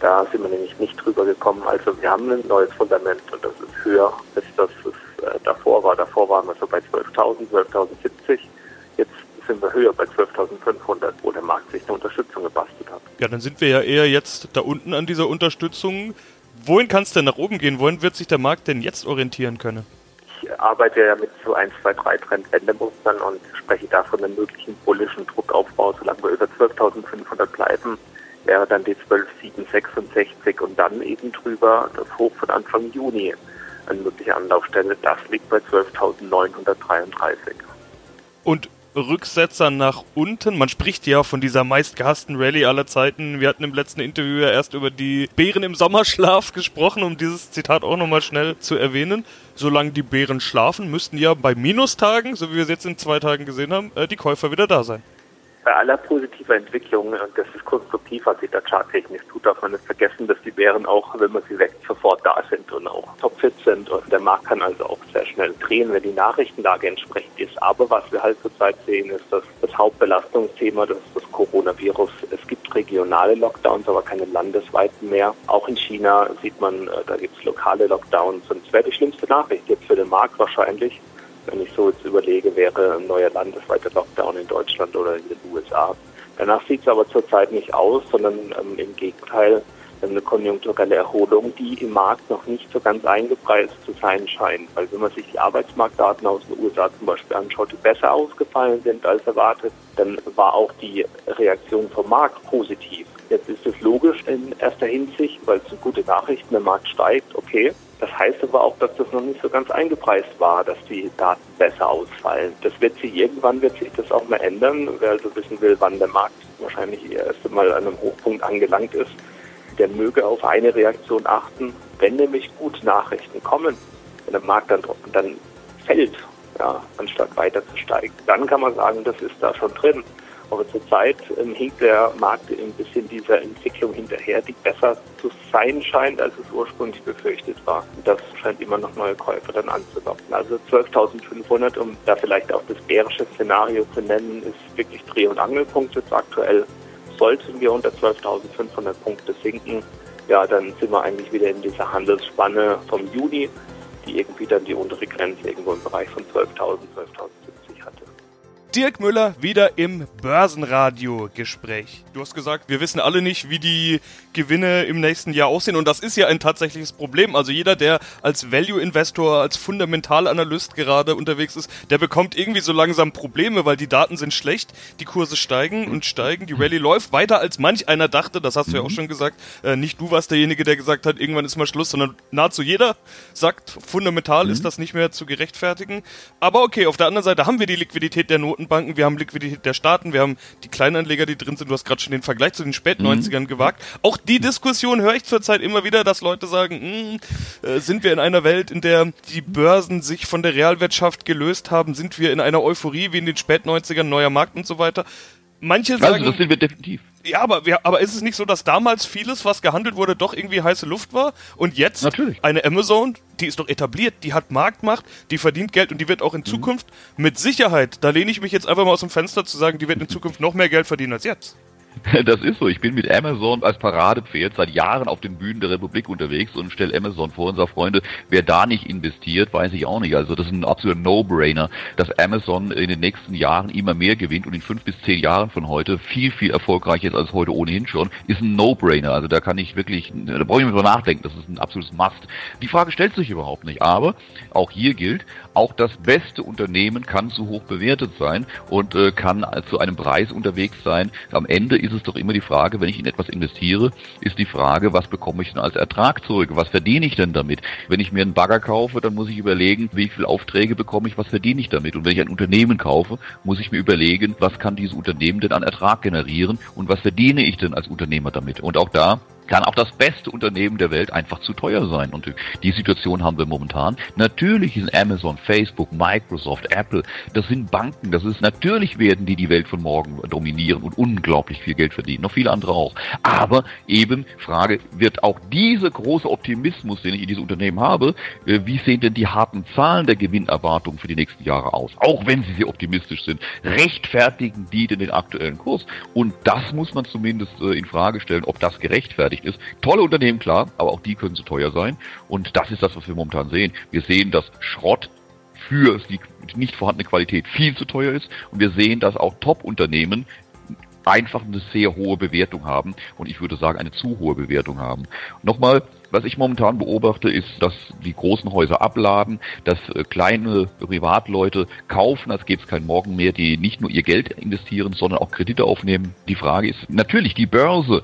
Da 0.00 0.26
sind 0.30 0.42
wir 0.42 0.50
nämlich 0.50 0.78
nicht 0.78 0.96
drüber 0.96 1.24
gekommen. 1.24 1.62
Also 1.66 2.00
wir 2.00 2.10
haben 2.10 2.30
ein 2.30 2.46
neues 2.46 2.72
Fundament 2.74 3.20
und 3.32 3.44
das 3.44 3.52
ist 3.52 3.84
höher, 3.84 4.12
als 4.34 4.44
das 4.56 4.70
es 4.84 5.24
äh, 5.24 5.38
davor 5.44 5.82
war. 5.82 5.96
Davor 5.96 6.28
waren 6.28 6.46
wir 6.46 6.54
so 6.60 6.66
bei 6.66 6.78
12.000, 6.78 7.48
12.070 7.50 8.40
sind 9.50 9.62
wir 9.62 9.72
höher 9.72 9.92
bei 9.92 10.04
12.500, 10.04 11.12
wo 11.22 11.32
der 11.32 11.42
Markt 11.42 11.72
sich 11.72 11.82
eine 11.82 11.94
Unterstützung 11.94 12.44
gebastelt 12.44 12.88
hat. 12.88 13.00
Ja, 13.18 13.26
dann 13.26 13.40
sind 13.40 13.60
wir 13.60 13.68
ja 13.68 13.80
eher 13.80 14.08
jetzt 14.08 14.48
da 14.52 14.60
unten 14.60 14.94
an 14.94 15.06
dieser 15.06 15.26
Unterstützung. 15.26 16.14
Wohin 16.64 16.86
kann 16.86 17.02
es 17.02 17.12
denn 17.12 17.24
nach 17.24 17.36
oben 17.36 17.58
gehen? 17.58 17.80
Wohin 17.80 18.00
wird 18.00 18.14
sich 18.14 18.28
der 18.28 18.38
Markt 18.38 18.68
denn 18.68 18.80
jetzt 18.80 19.06
orientieren 19.06 19.58
können? 19.58 19.84
Ich 20.42 20.60
arbeite 20.60 21.00
ja 21.00 21.16
mit 21.16 21.30
so 21.44 21.54
1, 21.54 21.72
2, 21.82 21.94
3 21.94 22.16
Trendwendemustern 22.18 23.16
und 23.16 23.40
spreche 23.54 23.88
da 23.88 24.04
von 24.04 24.22
einem 24.22 24.36
möglichen 24.36 24.74
bullischen 24.84 25.26
Druckaufbau. 25.26 25.94
Solange 25.98 26.22
wir 26.22 26.30
über 26.30 26.46
12.500 26.46 27.46
bleiben, 27.46 27.98
wäre 28.44 28.66
dann 28.66 28.84
die 28.84 28.94
12.766 28.94 30.60
und 30.60 30.78
dann 30.78 31.02
eben 31.02 31.32
drüber 31.32 31.90
das 31.96 32.06
Hoch 32.18 32.32
von 32.36 32.50
Anfang 32.50 32.90
Juni 32.92 33.34
eine 33.86 34.00
mögliche 34.00 34.36
Anlaufstelle. 34.36 34.96
Das 35.02 35.18
liegt 35.28 35.48
bei 35.50 35.58
12.933. 35.58 37.54
Und 38.44 38.68
Rücksetzer 38.96 39.70
nach 39.70 40.04
unten. 40.14 40.58
Man 40.58 40.68
spricht 40.68 41.06
ja 41.06 41.22
von 41.22 41.40
dieser 41.40 41.64
meistgehassten 41.64 42.36
Rallye 42.36 42.64
aller 42.64 42.86
Zeiten. 42.86 43.40
Wir 43.40 43.48
hatten 43.48 43.64
im 43.64 43.74
letzten 43.74 44.00
Interview 44.00 44.40
ja 44.40 44.50
erst 44.50 44.74
über 44.74 44.90
die 44.90 45.28
Bären 45.36 45.62
im 45.62 45.74
Sommerschlaf 45.74 46.52
gesprochen, 46.54 47.02
um 47.02 47.16
dieses 47.16 47.50
Zitat 47.50 47.84
auch 47.84 47.96
nochmal 47.96 48.22
schnell 48.22 48.58
zu 48.58 48.76
erwähnen. 48.76 49.24
Solange 49.54 49.92
die 49.92 50.02
Bären 50.02 50.40
schlafen, 50.40 50.90
müssten 50.90 51.18
ja 51.18 51.34
bei 51.34 51.54
Minustagen, 51.54 52.34
so 52.34 52.50
wie 52.50 52.56
wir 52.56 52.62
es 52.64 52.68
jetzt 52.68 52.86
in 52.86 52.98
zwei 52.98 53.20
Tagen 53.20 53.44
gesehen 53.44 53.72
haben, 53.72 53.92
äh, 53.94 54.08
die 54.08 54.16
Käufer 54.16 54.50
wieder 54.50 54.66
da 54.66 54.82
sein 54.82 55.02
bei 55.64 55.74
aller 55.74 55.96
positiver 55.96 56.56
Entwicklung, 56.56 57.08
und 57.08 57.20
das 57.36 57.46
ist 57.54 57.64
konstruktiv, 57.64 58.24
was 58.24 58.38
sich 58.40 58.50
da 58.50 58.60
charttechnisch 58.60 59.22
tut, 59.28 59.44
darf 59.44 59.60
man 59.62 59.72
nicht 59.72 59.84
vergessen, 59.84 60.26
dass 60.26 60.38
die 60.44 60.50
Bären 60.50 60.86
auch, 60.86 61.18
wenn 61.18 61.32
man 61.32 61.42
sie 61.48 61.58
weckt, 61.58 61.84
sofort 61.86 62.24
da 62.24 62.42
sind 62.48 62.70
und 62.72 62.86
auch 62.86 63.16
topfit 63.18 63.54
sind. 63.64 63.90
Und 63.90 64.10
der 64.10 64.20
Markt 64.20 64.46
kann 64.46 64.62
also 64.62 64.84
auch 64.84 64.98
sehr 65.12 65.26
schnell 65.26 65.54
drehen, 65.60 65.92
wenn 65.92 66.02
die 66.02 66.12
Nachrichtenlage 66.12 66.88
entsprechend 66.88 67.38
ist. 67.38 67.62
Aber 67.62 67.88
was 67.90 68.10
wir 68.10 68.22
halt 68.22 68.40
zurzeit 68.40 68.76
sehen, 68.86 69.10
ist, 69.10 69.24
dass 69.30 69.44
das 69.60 69.76
Hauptbelastungsthema, 69.76 70.86
das 70.86 70.96
ist 70.98 71.16
das 71.16 71.32
Coronavirus. 71.32 72.10
Es 72.30 72.46
gibt 72.46 72.74
regionale 72.74 73.34
Lockdowns, 73.34 73.88
aber 73.88 74.02
keine 74.02 74.24
landesweiten 74.26 75.10
mehr. 75.10 75.34
Auch 75.46 75.68
in 75.68 75.76
China 75.76 76.28
sieht 76.42 76.58
man, 76.60 76.88
äh, 76.88 76.90
da 77.06 77.16
gibt 77.16 77.36
es 77.36 77.44
lokale 77.44 77.86
Lockdowns. 77.86 78.50
Und 78.50 78.66
es 78.66 78.72
wäre 78.72 78.84
die 78.84 78.92
schlimmste 78.92 79.26
Nachricht 79.26 79.68
jetzt 79.68 79.84
für 79.84 79.96
den 79.96 80.08
Markt 80.08 80.38
wahrscheinlich, 80.38 81.00
wenn 81.50 81.62
ich 81.62 81.72
so 81.72 81.90
jetzt 81.90 82.04
überlege, 82.04 82.54
wäre 82.54 82.96
ein 82.96 83.06
neuer 83.06 83.30
landesweiter 83.30 83.90
Lockdown 83.94 84.36
in 84.36 84.46
Deutschland 84.46 84.94
oder 84.96 85.16
in 85.16 85.28
den 85.28 85.38
USA. 85.52 85.94
Danach 86.36 86.66
sieht 86.66 86.80
es 86.80 86.88
aber 86.88 87.06
zurzeit 87.08 87.52
nicht 87.52 87.72
aus, 87.74 88.02
sondern 88.10 88.34
ähm, 88.58 88.78
im 88.78 88.96
Gegenteil 88.96 89.62
eine 90.02 90.20
konjunkturelle 90.20 90.96
Erholung, 90.96 91.52
die 91.56 91.74
im 91.74 91.92
Markt 91.92 92.28
noch 92.30 92.46
nicht 92.46 92.70
so 92.72 92.80
ganz 92.80 93.04
eingepreist 93.04 93.74
zu 93.84 93.92
sein 94.00 94.26
scheint. 94.26 94.74
Weil 94.74 94.90
wenn 94.90 95.00
man 95.00 95.10
sich 95.10 95.26
die 95.30 95.38
Arbeitsmarktdaten 95.38 96.26
aus 96.26 96.42
den 96.48 96.64
USA 96.64 96.88
zum 96.98 97.06
Beispiel 97.06 97.36
anschaut, 97.36 97.72
die 97.72 97.76
besser 97.76 98.12
ausgefallen 98.12 98.80
sind 98.82 99.04
als 99.04 99.26
erwartet, 99.26 99.72
dann 99.96 100.18
war 100.34 100.54
auch 100.54 100.72
die 100.80 101.04
Reaktion 101.26 101.88
vom 101.90 102.08
Markt 102.08 102.42
positiv. 102.44 103.06
Jetzt 103.28 103.48
ist 103.48 103.66
es 103.66 103.78
logisch 103.80 104.24
in 104.26 104.54
erster 104.58 104.86
Hinsicht, 104.86 105.38
weil 105.44 105.58
es 105.58 105.68
sind 105.68 105.80
gute 105.82 106.00
Nachrichten, 106.02 106.50
der 106.50 106.60
Markt 106.60 106.88
steigt, 106.88 107.34
okay. 107.34 107.72
Das 108.00 108.10
heißt 108.18 108.42
aber 108.42 108.64
auch, 108.64 108.78
dass 108.78 108.90
das 108.96 109.12
noch 109.12 109.20
nicht 109.20 109.40
so 109.42 109.48
ganz 109.50 109.70
eingepreist 109.70 110.28
war, 110.38 110.64
dass 110.64 110.78
die 110.88 111.10
Daten 111.18 111.42
besser 111.58 111.88
ausfallen. 111.88 112.54
Das 112.62 112.72
wird 112.80 112.98
sich 112.98 113.14
irgendwann 113.14 113.60
wird 113.60 113.78
sich 113.78 113.90
das 113.94 114.10
auch 114.10 114.26
mal 114.26 114.38
ändern. 114.38 114.88
Wer 114.98 115.10
also 115.10 115.34
wissen 115.36 115.60
will, 115.60 115.76
wann 115.78 115.98
der 115.98 116.08
Markt 116.08 116.34
wahrscheinlich 116.58 117.12
erst 117.12 117.44
einmal 117.44 117.70
an 117.72 117.86
einem 117.86 118.00
Hochpunkt 118.00 118.42
angelangt 118.42 118.94
ist, 118.94 119.10
der 119.78 119.88
möge 119.88 120.24
auf 120.24 120.42
eine 120.44 120.74
Reaktion 120.74 121.26
achten. 121.26 121.74
Wenn 121.98 122.16
nämlich 122.16 122.50
gute 122.58 122.84
Nachrichten 122.86 123.42
kommen, 123.42 123.76
wenn 124.24 124.32
der 124.32 124.42
Markt 124.42 124.70
dann, 124.70 124.82
dann 125.12 125.36
fällt, 125.84 126.16
ja, 126.58 126.82
anstatt 126.96 127.36
weiter 127.36 127.62
zu 127.68 127.76
steigen, 127.76 128.14
dann 128.26 128.46
kann 128.46 128.62
man 128.62 128.74
sagen, 128.74 129.04
das 129.04 129.20
ist 129.20 129.34
da 129.40 129.54
schon 129.54 129.74
drin. 129.74 130.02
Aber 130.50 130.68
zurzeit 130.68 131.16
ähm, 131.40 131.54
hinkt 131.54 131.80
der 131.80 132.12
Markt 132.18 132.50
ein 132.50 132.72
bisschen 132.72 133.08
dieser 133.08 133.40
Entwicklung 133.40 133.92
hinterher, 133.92 134.42
die 134.42 134.52
besser 134.64 134.96
zu 135.20 135.30
sein 135.52 135.80
scheint, 135.82 136.20
als 136.20 136.34
es 136.34 136.52
ursprünglich 136.52 137.02
befürchtet 137.02 137.56
war. 137.64 137.86
Und 137.96 138.06
das 138.06 138.18
scheint 138.40 138.60
immer 138.60 138.78
noch 138.78 138.94
neue 138.96 139.14
Käufer 139.14 139.52
dann 139.52 139.68
anzulocken. 139.68 140.32
Also 140.32 140.58
12.500, 140.70 141.78
um 141.78 141.96
da 142.04 142.16
vielleicht 142.16 142.52
auch 142.52 142.62
das 142.66 142.78
bärische 142.82 143.26
Szenario 143.34 143.86
zu 143.94 144.00
nennen, 144.00 144.42
ist 144.42 144.76
wirklich 144.76 145.02
Dreh- 145.04 145.28
und 145.28 145.38
Angelpunkt 145.38 145.94
jetzt 145.94 146.12
aktuell. 146.12 146.64
Sollten 147.16 147.60
wir 147.60 147.72
unter 147.72 147.90
12.500 147.90 148.92
Punkte 149.04 149.34
sinken, 149.42 149.82
ja, 150.28 150.46
dann 150.46 150.72
sind 150.78 150.92
wir 150.92 151.02
eigentlich 151.02 151.32
wieder 151.32 151.50
in 151.50 151.60
dieser 151.60 151.92
Handelsspanne 151.92 152.78
vom 152.88 153.06
Juni, 153.12 153.50
die 154.06 154.20
irgendwie 154.20 154.46
dann 154.46 154.64
die 154.64 154.74
untere 154.74 155.06
Grenze 155.06 155.48
irgendwo 155.48 155.72
im 155.72 155.82
Bereich 155.82 156.08
von 156.08 156.22
12.000, 156.24 156.78
12.070 156.96 157.18
hatte. 157.18 157.39
Dirk 158.74 159.00
Müller 159.00 159.34
wieder 159.40 159.78
im 159.78 160.06
Börsenradio-Gespräch. 160.22 162.04
Du 162.12 162.20
hast 162.20 162.34
gesagt, 162.34 162.68
wir 162.68 162.80
wissen 162.80 163.00
alle 163.00 163.20
nicht, 163.20 163.50
wie 163.50 163.58
die 163.58 164.00
Gewinne 164.32 164.84
im 164.84 165.00
nächsten 165.00 165.32
Jahr 165.32 165.48
aussehen 165.48 165.74
und 165.74 165.88
das 165.88 165.98
ist 165.98 166.16
ja 166.16 166.28
ein 166.28 166.38
tatsächliches 166.38 166.92
Problem. 166.92 167.34
Also 167.34 167.50
jeder, 167.50 167.74
der 167.74 167.98
als 168.22 168.52
Value-Investor, 168.52 169.40
als 169.40 169.56
Fundamentalanalyst 169.56 170.76
gerade 170.76 171.16
unterwegs 171.16 171.56
ist, 171.56 171.68
der 171.90 171.98
bekommt 171.98 172.38
irgendwie 172.38 172.60
so 172.60 172.72
langsam 172.72 173.10
Probleme, 173.10 173.64
weil 173.64 173.76
die 173.76 173.88
Daten 173.88 174.16
sind 174.16 174.32
schlecht, 174.32 174.72
die 175.00 175.04
Kurse 175.04 175.36
steigen 175.36 175.88
und 175.88 176.04
steigen, 176.04 176.46
die 176.46 176.52
Rallye 176.52 176.78
läuft 176.78 177.12
weiter 177.12 177.40
als 177.40 177.58
manch 177.58 177.88
einer 177.88 178.06
dachte, 178.06 178.40
das 178.40 178.54
hast 178.54 178.72
du 178.72 178.76
ja 178.76 178.82
auch 178.82 178.90
schon 178.90 179.08
gesagt. 179.08 179.40
Äh, 179.64 179.74
nicht 179.74 180.00
du 180.00 180.12
warst 180.12 180.30
derjenige, 180.30 180.62
der 180.62 180.76
gesagt 180.76 181.06
hat, 181.06 181.18
irgendwann 181.18 181.44
ist 181.44 181.56
mal 181.56 181.66
Schluss, 181.66 181.90
sondern 181.90 182.14
nahezu 182.30 182.62
jeder 182.62 182.96
sagt, 183.34 183.76
fundamental 183.84 184.44
mhm. 184.44 184.52
ist 184.52 184.64
das 184.64 184.78
nicht 184.78 184.94
mehr 184.94 185.10
zu 185.10 185.26
gerechtfertigen. 185.26 186.04
Aber 186.38 186.62
okay, 186.62 186.86
auf 186.86 186.96
der 186.96 187.08
anderen 187.08 187.24
Seite 187.24 187.46
haben 187.46 187.58
wir 187.58 187.66
die 187.66 187.76
Liquidität 187.76 188.30
der 188.30 188.38
Notenbanken, 188.60 188.96
wir 188.96 189.04
haben 189.04 189.16
Liquidität 189.16 189.64
der 189.64 189.74
Staaten, 189.74 190.12
wir 190.12 190.20
haben 190.20 190.36
die 190.62 190.68
Kleinanleger, 190.68 191.26
die 191.26 191.36
drin 191.36 191.56
sind. 191.56 191.70
Du 191.70 191.74
hast 191.74 191.84
gerade 191.84 192.00
schon 192.00 192.12
den 192.12 192.22
Vergleich 192.22 192.52
zu 192.52 192.62
den 192.62 192.72
späten 192.72 193.04
mhm. 193.04 193.10
90ern 193.10 193.46
gewagt. 193.46 193.82
Auch 194.02 194.16
die 194.16 194.38
Diskussion 194.38 195.00
höre 195.00 195.14
ich 195.14 195.24
zurzeit 195.24 195.62
immer 195.62 195.84
wieder, 195.84 196.04
dass 196.04 196.20
Leute 196.20 196.46
sagen, 196.46 196.80
mh, 196.80 197.20
hm, 197.62 197.70
äh, 197.70 197.80
sind 197.80 198.04
wir 198.04 198.12
in 198.12 198.18
einer 198.18 198.44
Welt, 198.44 198.70
in 198.70 198.80
der 198.80 199.12
die 199.32 199.40
Börsen 199.40 200.02
sich 200.02 200.26
von 200.26 200.42
der 200.42 200.54
Realwirtschaft 200.54 201.24
gelöst 201.24 201.70
haben? 201.70 201.94
Sind 201.94 202.18
wir 202.18 202.32
in 202.32 202.40
einer 202.40 202.62
Euphorie 202.62 203.12
wie 203.12 203.18
in 203.18 203.26
den 203.26 203.36
späten 203.36 203.68
90ern, 203.70 204.04
neuer 204.04 204.30
Markt 204.30 204.56
und 204.56 204.66
so 204.66 204.78
weiter? 204.78 205.04
Manche 205.60 205.98
sagen. 205.98 206.14
Also, 206.14 206.26
das 206.26 206.36
sind 206.36 206.48
wir 206.48 206.56
definitiv. 206.56 207.00
Ja, 207.24 207.42
aber, 207.42 207.66
wir, 207.66 207.84
aber 207.84 208.00
ist 208.00 208.14
es 208.14 208.22
nicht 208.22 208.36
so, 208.36 208.44
dass 208.44 208.64
damals 208.64 209.04
vieles, 209.04 209.44
was 209.44 209.60
gehandelt 209.60 209.96
wurde, 209.96 210.16
doch 210.16 210.32
irgendwie 210.32 210.62
heiße 210.62 210.86
Luft 210.86 211.12
war? 211.12 211.34
Und 211.56 211.76
jetzt 211.76 212.02
Natürlich. 212.02 212.42
eine 212.42 212.64
Amazon, 212.64 213.14
die 213.40 213.46
ist 213.46 213.58
doch 213.58 213.68
etabliert, 213.68 214.14
die 214.22 214.32
hat 214.32 214.50
Marktmacht, 214.50 215.04
die 215.30 215.38
verdient 215.38 215.72
Geld 215.72 215.92
und 215.92 216.00
die 216.00 216.08
wird 216.08 216.22
auch 216.22 216.34
in 216.34 216.40
mhm. 216.40 216.46
Zukunft 216.46 216.86
mit 217.16 217.38
Sicherheit, 217.38 217.98
da 218.00 218.10
lehne 218.10 218.30
ich 218.30 218.40
mich 218.40 218.52
jetzt 218.52 218.66
einfach 218.66 218.84
mal 218.84 218.92
aus 218.92 219.00
dem 219.00 219.10
Fenster 219.10 219.44
zu 219.44 219.58
sagen, 219.58 219.78
die 219.78 219.88
wird 219.88 220.00
in 220.00 220.08
Zukunft 220.08 220.40
noch 220.40 220.54
mehr 220.54 220.68
Geld 220.68 220.86
verdienen 220.86 221.12
als 221.12 221.24
jetzt. 221.24 221.56
Das 222.24 222.40
ist 222.42 222.58
so. 222.58 222.68
Ich 222.68 222.80
bin 222.80 222.94
mit 222.94 223.10
Amazon 223.10 223.62
als 223.62 223.78
Paradepferd 223.78 224.54
seit 224.56 224.70
Jahren 224.70 225.08
auf 225.08 225.20
den 225.20 225.36
Bühnen 225.36 225.60
der 225.60 225.70
Republik 225.70 226.08
unterwegs 226.08 226.54
und 226.54 226.72
stelle 226.72 226.96
Amazon 226.96 227.30
vor 227.30 227.50
Unser 227.50 227.66
Freunde, 227.66 228.02
wer 228.28 228.42
da 228.42 228.66
nicht 228.66 228.86
investiert, 228.86 229.52
weiß 229.52 229.72
ich 229.72 229.86
auch 229.86 230.00
nicht. 230.00 230.14
Also 230.14 230.34
das 230.34 230.46
ist 230.46 230.52
ein 230.52 230.64
absoluter 230.64 231.00
No-Brainer, 231.00 231.70
dass 231.96 232.10
Amazon 232.18 232.70
in 232.70 232.88
den 232.88 233.00
nächsten 233.00 233.34
Jahren 233.34 233.68
immer 233.70 233.94
mehr 233.94 234.16
gewinnt 234.16 234.46
und 234.46 234.54
in 234.54 234.62
fünf 234.62 234.82
bis 234.82 235.00
zehn 235.02 235.20
Jahren 235.20 235.50
von 235.50 235.68
heute 235.68 235.98
viel, 235.98 236.30
viel 236.30 236.50
erfolgreicher 236.50 237.08
ist 237.08 237.14
als 237.14 237.32
heute 237.32 237.54
ohnehin 237.54 237.86
schon, 237.86 238.10
ist 238.26 238.40
ein 238.40 238.54
No-Brainer. 238.54 239.12
Also 239.12 239.28
da 239.28 239.40
kann 239.40 239.58
ich 239.58 239.76
wirklich, 239.76 240.12
da 240.14 240.42
brauche 240.44 240.60
ich 240.60 240.66
nicht 240.66 240.76
drüber 240.76 240.88
nachdenken. 240.88 241.22
Das 241.22 241.34
ist 241.34 241.48
ein 241.48 241.58
absolutes 241.58 241.92
Must. 241.92 242.26
Die 242.62 242.68
Frage 242.68 242.92
stellt 242.92 243.14
sich 243.14 243.30
überhaupt 243.30 243.64
nicht. 243.64 243.82
Aber 243.82 244.14
auch 244.50 244.70
hier 244.70 244.94
gilt, 244.94 245.24
auch 245.54 245.72
das 245.72 245.96
beste 245.98 246.42
Unternehmen 246.42 247.06
kann 247.06 247.30
zu 247.30 247.48
hoch 247.48 247.62
bewertet 247.62 248.12
sein 248.18 248.46
und 248.68 248.94
äh, 248.94 249.12
kann 249.12 249.44
zu 249.68 249.78
einem 249.78 249.96
Preis 249.96 250.32
unterwegs 250.32 250.76
sein. 250.84 251.10
Am 251.32 251.46
Ende 251.46 251.79
ist 251.80 251.92
es 251.92 252.02
doch 252.02 252.16
immer 252.16 252.32
die 252.32 252.40
Frage, 252.40 252.80
wenn 252.80 252.88
ich 252.88 252.98
in 252.98 253.06
etwas 253.06 253.28
investiere, 253.28 253.90
ist 254.20 254.38
die 254.38 254.44
Frage, 254.44 254.92
was 254.92 255.08
bekomme 255.08 255.42
ich 255.42 255.52
denn 255.52 255.62
als 255.62 255.76
Ertrag 255.76 256.24
zurück? 256.24 256.50
Was 256.52 256.68
verdiene 256.68 257.06
ich 257.06 257.16
denn 257.16 257.32
damit? 257.32 257.60
Wenn 257.88 258.00
ich 258.00 258.12
mir 258.12 258.22
einen 258.22 258.34
Bagger 258.34 258.60
kaufe, 258.60 259.00
dann 259.00 259.14
muss 259.14 259.28
ich 259.28 259.38
überlegen, 259.38 259.90
wie 259.92 260.08
viele 260.08 260.28
Aufträge 260.28 260.76
bekomme 260.76 261.08
ich, 261.08 261.18
was 261.18 261.28
verdiene 261.28 261.60
ich 261.60 261.68
damit? 261.68 261.96
Und 261.96 262.04
wenn 262.04 262.12
ich 262.12 262.20
ein 262.20 262.28
Unternehmen 262.28 262.78
kaufe, 262.78 263.18
muss 263.44 263.60
ich 263.60 263.72
mir 263.72 263.78
überlegen, 263.78 264.34
was 264.38 264.58
kann 264.58 264.76
dieses 264.76 264.94
Unternehmen 264.94 265.40
denn 265.40 265.52
an 265.52 265.62
Ertrag 265.62 266.02
generieren 266.02 266.58
und 266.74 266.88
was 266.88 267.00
verdiene 267.00 267.42
ich 267.44 267.56
denn 267.56 267.74
als 267.74 267.88
Unternehmer 267.88 268.30
damit? 268.30 268.60
Und 268.60 268.76
auch 268.76 268.88
da 268.88 269.20
kann 269.50 269.64
auch 269.64 269.74
das 269.74 269.90
beste 269.92 270.30
Unternehmen 270.30 270.78
der 270.78 270.90
Welt 270.90 271.12
einfach 271.12 271.40
zu 271.40 271.52
teuer 271.52 271.86
sein. 271.88 272.10
Und 272.10 272.32
die 272.62 272.70
Situation 272.70 273.22
haben 273.22 273.36
wir 273.36 273.46
momentan. 273.46 273.96
Natürlich 274.16 274.76
ist 274.76 274.94
Amazon, 274.94 275.36
Facebook, 275.36 275.92
Microsoft, 275.92 276.72
Apple, 276.72 277.02
das 277.34 277.46
sind 277.48 277.70
Banken, 277.70 278.10
das 278.12 278.24
ist 278.24 278.40
natürlich 278.40 278.98
werden 278.98 279.26
die 279.26 279.36
die 279.36 279.48
Welt 279.48 279.68
von 279.68 279.82
morgen 279.82 280.20
dominieren 280.28 280.82
und 280.82 280.96
unglaublich 280.96 281.60
viel 281.60 281.74
Geld 281.74 281.92
verdienen. 281.92 282.22
Noch 282.22 282.30
viele 282.30 282.50
andere 282.50 282.72
auch. 282.72 282.94
Aber 283.22 283.64
eben 283.88 284.24
Frage, 284.38 284.78
wird 284.92 285.22
auch 285.24 285.40
dieser 285.52 285.90
große 285.90 286.30
Optimismus, 286.30 287.02
den 287.02 287.14
ich 287.14 287.22
in 287.22 287.28
diesem 287.28 287.42
Unternehmen 287.42 287.80
habe, 287.80 288.14
äh, 288.46 288.60
wie 288.64 288.78
sehen 288.78 289.00
denn 289.00 289.14
die 289.14 289.26
harten 289.26 289.64
Zahlen 289.74 290.06
der 290.06 290.16
Gewinnerwartung 290.16 290.98
für 290.98 291.08
die 291.08 291.16
nächsten 291.16 291.42
Jahre 291.42 291.74
aus? 291.74 291.90
Auch 291.96 292.24
wenn 292.26 292.44
sie 292.44 292.54
sehr 292.54 292.68
optimistisch 292.68 293.24
sind, 293.24 293.40
rechtfertigen 293.64 294.68
die 294.72 294.86
denn 294.86 295.00
den 295.00 295.10
aktuellen 295.10 295.58
Kurs? 295.58 295.86
Und 296.14 296.34
das 296.44 296.72
muss 296.72 296.94
man 296.94 297.04
zumindest 297.04 297.60
äh, 297.60 297.76
in 297.76 297.84
Frage 297.84 298.20
stellen, 298.20 298.44
ob 298.44 298.60
das 298.60 298.78
gerechtfertigt 298.78 299.39
berechtigt 299.40 299.44
ist. 299.44 299.58
Tolle 299.80 300.02
Unternehmen, 300.02 300.38
klar, 300.38 300.70
aber 300.78 300.92
auch 300.92 301.00
die 301.00 301.14
können 301.14 301.34
zu 301.34 301.42
teuer 301.42 301.70
sein. 301.72 301.96
Und 302.28 302.56
das 302.56 302.70
ist 302.70 302.82
das, 302.82 302.96
was 302.96 303.06
wir 303.06 303.14
momentan 303.14 303.50
sehen. 303.50 303.72
Wir 303.90 304.02
sehen, 304.02 304.30
dass 304.30 304.50
Schrott 304.60 305.10
für 305.68 306.00
die 306.08 306.20
nicht 306.56 306.74
vorhandene 306.74 307.08
Qualität 307.08 307.46
viel 307.48 307.76
zu 307.76 307.84
teuer 307.84 308.12
ist. 308.12 308.28
Und 308.50 308.60
wir 308.60 308.70
sehen, 308.70 309.00
dass 309.00 309.16
auch 309.16 309.34
Top-Unternehmen 309.40 310.26
einfach 311.04 311.42
eine 311.42 311.60
sehr 311.72 311.96
hohe 311.96 312.16
Bewertung 312.16 312.66
haben 312.66 312.94
und 313.16 313.28
ich 313.28 313.40
würde 313.40 313.56
sagen 313.56 313.78
eine 313.78 313.90
zu 313.90 314.18
hohe 314.18 314.34
Bewertung 314.34 314.78
haben. 314.78 315.04
Nochmal, 315.42 315.82
was 316.10 316.24
ich 316.24 316.36
momentan 316.36 316.78
beobachte, 316.78 317.30
ist, 317.30 317.48
dass 317.60 317.72
die 318.04 318.12
großen 318.12 318.52
Häuser 318.52 318.82
abladen, 318.82 319.40
dass 319.64 319.78
äh, 319.94 320.04
kleine 320.04 320.68
Privatleute 320.78 321.66
kaufen, 321.88 322.30
als 322.30 322.44
gäbe 322.44 322.62
es 322.62 322.68
keinen 322.68 322.86
Morgen 322.86 323.16
mehr, 323.16 323.32
die 323.32 323.56
nicht 323.56 323.80
nur 323.80 323.90
ihr 323.90 324.02
Geld 324.02 324.30
investieren, 324.32 324.92
sondern 324.92 325.20
auch 325.20 325.30
Kredite 325.30 325.64
aufnehmen. 325.64 326.14
Die 326.28 326.34
Frage 326.34 326.68
ist 326.68 326.90
natürlich, 326.90 327.34
die 327.34 327.46
Börse 327.46 328.02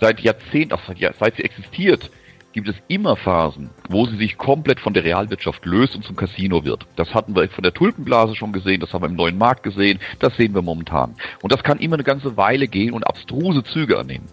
seit 0.00 0.20
Jahrzehnten, 0.20 0.74
auch 0.74 0.80
seit, 1.18 1.36
sie 1.36 1.44
existiert, 1.44 2.10
gibt 2.56 2.68
es 2.68 2.76
immer 2.88 3.16
Phasen, 3.16 3.68
wo 3.90 4.06
sie 4.06 4.16
sich 4.16 4.38
komplett 4.38 4.80
von 4.80 4.94
der 4.94 5.04
Realwirtschaft 5.04 5.66
löst 5.66 5.94
und 5.94 6.04
zum 6.04 6.16
Casino 6.16 6.64
wird. 6.64 6.86
Das 6.96 7.12
hatten 7.12 7.36
wir 7.36 7.46
von 7.50 7.62
der 7.62 7.74
Tulpenblase 7.74 8.34
schon 8.34 8.54
gesehen, 8.54 8.80
das 8.80 8.94
haben 8.94 9.02
wir 9.02 9.10
im 9.10 9.14
neuen 9.14 9.36
Markt 9.36 9.62
gesehen, 9.62 9.98
das 10.20 10.34
sehen 10.38 10.54
wir 10.54 10.62
momentan. 10.62 11.14
Und 11.42 11.52
das 11.52 11.62
kann 11.62 11.78
immer 11.78 11.96
eine 11.96 12.02
ganze 12.02 12.38
Weile 12.38 12.66
gehen 12.66 12.94
und 12.94 13.06
abstruse 13.06 13.62
Züge 13.62 13.98
annehmen. 13.98 14.24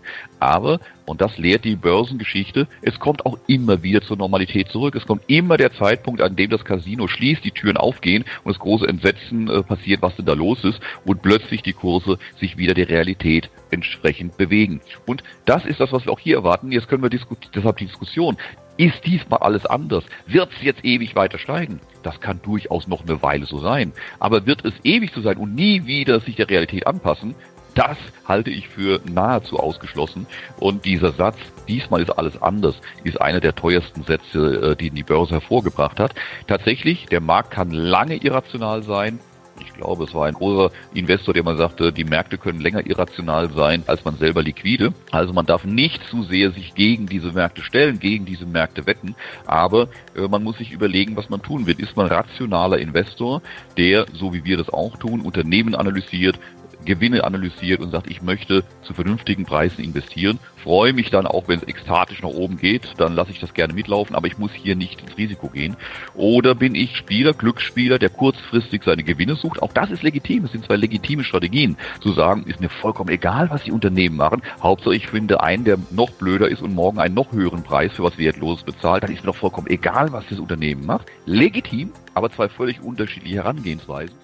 Aber, 0.44 0.82
und 1.06 1.22
das 1.22 1.38
lehrt 1.38 1.64
die 1.64 1.78
Börsengeschichte, 1.78 2.68
es 2.82 3.00
kommt 3.00 3.26
auch 3.26 3.38
immer 3.48 3.82
wieder 3.82 4.02
zur 4.02 4.18
Normalität 4.18 4.68
zurück. 4.68 4.94
Es 4.96 5.06
kommt 5.06 5.24
immer 5.28 5.56
der 5.56 5.72
Zeitpunkt, 5.74 6.22
an 6.22 6.36
dem 6.36 6.50
das 6.50 6.66
Casino 6.66 7.08
schließt, 7.08 7.46
die 7.46 7.52
Türen 7.52 7.78
aufgehen 7.78 8.26
und 8.44 8.54
das 8.54 8.60
große 8.60 8.86
Entsetzen 8.86 9.50
äh, 9.50 9.64
passiert, 9.64 10.02
was 10.02 10.18
denn 10.18 10.26
da 10.26 10.34
los 10.34 10.62
ist 10.66 10.82
und 11.06 11.22
plötzlich 11.22 11.64
die 11.64 11.72
Kurse 11.72 12.18
sich 12.40 12.58
wieder 12.58 12.74
der 12.74 12.90
Realität 12.90 13.50
entsprechend 13.72 14.36
bewegen. 14.38 14.82
Und 15.06 15.24
das 15.46 15.66
ist 15.66 15.80
das, 15.80 15.94
was 15.94 16.06
wir 16.06 16.12
auch 16.12 16.20
hier 16.20 16.36
erwarten. 16.36 16.74
Jetzt 16.74 16.90
können 16.90 17.04
wir 17.04 17.10
diskutieren, 17.10 17.54
deshalb 17.56 17.78
die 17.78 17.86
Diskussion. 17.86 18.36
Ist 18.76 19.06
diesmal 19.06 19.40
alles 19.40 19.68
anders? 19.68 20.04
Wird 20.26 20.50
es 20.52 20.64
jetzt 20.64 20.84
ewig 20.84 21.16
weiter 21.16 21.38
steigen? 21.38 21.80
Das 22.02 22.20
kann 22.20 22.42
durchaus 22.42 22.88
noch 22.88 23.04
eine 23.04 23.22
Weile 23.22 23.46
so 23.46 23.60
sein. 23.60 23.94
Aber 24.20 24.48
wird 24.48 24.66
es 24.66 24.74
ewig 24.84 25.12
so 25.14 25.22
sein 25.22 25.38
und 25.38 25.54
nie 25.54 25.86
wieder 25.86 26.20
sich 26.20 26.36
der 26.36 26.50
Realität 26.50 26.88
anpassen? 26.88 27.36
Das 27.76 27.98
halte 28.26 28.52
ich 28.52 28.70
für 28.70 29.02
nahezu 29.12 29.58
ausgeschlossen. 29.58 30.28
Und 30.60 30.86
dieser 30.86 31.12
Satz, 31.12 31.38
diesmal 31.68 32.02
ist 32.02 32.12
alles 32.12 32.42
anders, 32.42 32.76
ist 33.04 33.20
einer 33.20 33.40
der 33.40 33.56
teuersten 33.56 34.04
Sätze, 34.04 34.72
äh, 34.72 34.76
die 34.76 34.92
die 34.92 35.04
Börse 35.04 35.36
hervorgebracht 35.36 36.00
hat. 36.00 36.14
Tatsächlich, 36.48 37.06
der 37.08 37.22
Markt 37.22 37.52
kann 37.52 37.72
lange 37.72 38.16
irrational 38.18 38.84
sein, 38.84 39.20
ich 39.62 39.74
glaube, 39.74 40.04
es 40.06 40.14
war 40.14 40.26
ein 40.26 40.34
großer 40.34 40.74
Investor, 40.94 41.34
der 41.34 41.44
mal 41.44 41.58
sagte, 41.58 41.92
die 41.92 42.04
Märkte 42.04 42.38
können 42.38 42.60
länger 42.60 42.86
irrational 42.86 43.52
sein 43.52 43.84
als 43.88 44.04
man 44.04 44.18
selber 44.18 44.42
liquide. 44.42 44.94
Also 45.12 45.34
man 45.34 45.46
darf 45.46 45.64
nicht 45.64 46.04
zu 46.10 46.24
sehr 46.24 46.52
sich 46.52 46.74
gegen 46.74 47.06
diese 47.06 47.32
Märkte 47.32 47.62
stellen, 47.62 48.00
gegen 48.00 48.26
diese 48.26 48.46
Märkte 48.46 48.86
wetten. 48.86 49.16
Aber 49.46 49.90
äh, 50.16 50.28
man 50.28 50.44
muss 50.44 50.58
sich 50.58 50.72
überlegen, 50.72 51.16
was 51.16 51.30
man 51.30 51.42
tun 51.42 51.68
wird. 51.68 51.80
Ist 51.80 51.96
man 51.96 52.08
rationaler 52.08 52.80
Investor, 52.80 53.42
der, 53.78 54.06
so 54.14 54.34
wie 54.34 54.44
wir 54.44 54.58
das 54.58 54.70
auch 54.70 54.98
tun, 54.98 55.22
Unternehmen 55.22 55.76
analysiert, 55.76 56.40
Gewinne 56.86 57.24
analysiert 57.24 57.82
und 57.82 57.92
sagt, 57.92 58.10
ich 58.10 58.22
möchte 58.22 58.64
zu 58.84 58.94
vernünftigen 58.94 59.46
Preisen 59.46 59.84
investieren, 59.84 60.40
freue 60.64 60.94
mich 60.94 61.10
dann 61.10 61.28
auch, 61.28 61.48
wenn 61.48 61.60
es 61.60 61.68
ekstatisch 61.68 62.22
nach 62.22 62.30
oben 62.30 62.58
geht, 62.58 62.94
dann 62.98 63.14
lasse 63.14 63.32
ich 63.32 63.40
das 63.40 63.54
gerne 63.54 63.74
mitlaufen, 63.74 64.16
aber 64.16 64.28
ich 64.28 64.38
muss 64.38 64.52
hier 64.54 64.76
nicht 64.76 65.02
ins 65.02 65.18
Risiko 65.18 65.50
gehen. 65.50 65.76
Oder 66.16 66.56
bin 66.56 66.74
ich 66.76 66.96
Spieler, 66.96 67.34
Glücksspieler, 67.34 68.00
der 68.00 68.10
kurzfristig 68.10 68.84
seine 68.84 69.04
Gewinne 69.04 69.36
sucht? 69.36 69.62
Auch 69.62 69.74
das 69.74 69.92
ist 69.92 70.04
legitim. 70.04 70.46
Es 70.46 70.52
sind 70.52 70.66
zwei 70.66 70.78
legitime 70.78 71.24
Strategien. 71.24 71.78
Zu 72.02 72.14
sagen, 72.14 72.44
ist 72.44 72.62
mir 72.62 72.70
vollkommen 72.70 73.10
egal, 73.10 73.50
was 73.50 73.64
die 73.64 73.72
Unternehmen 73.72 74.16
machen. 74.16 74.42
Hauptsache 74.62 74.96
ich 74.96 75.08
finde 75.08 75.42
einen, 75.42 75.66
der 75.66 75.78
noch 75.92 76.12
blöder 76.12 76.48
ist 76.48 76.62
und 76.62 76.74
morgen 76.74 77.00
einen 77.00 77.16
noch 77.16 77.32
höheren 77.32 77.64
Preis 77.64 77.92
für 77.94 78.04
was 78.04 78.18
Wertloses 78.18 78.64
bezahlt. 78.64 79.04
Dann 79.04 79.12
ist 79.12 79.24
mir 79.24 79.32
doch 79.32 79.36
vollkommen 79.36 79.68
egal, 79.68 80.12
was 80.12 80.26
das 80.30 80.40
Unternehmen 80.40 80.86
macht. 80.86 81.08
Legitim, 81.26 81.92
aber 82.14 82.32
zwei 82.32 82.48
völlig 82.48 82.82
unterschiedliche 82.82 83.36
Herangehensweisen. 83.36 84.23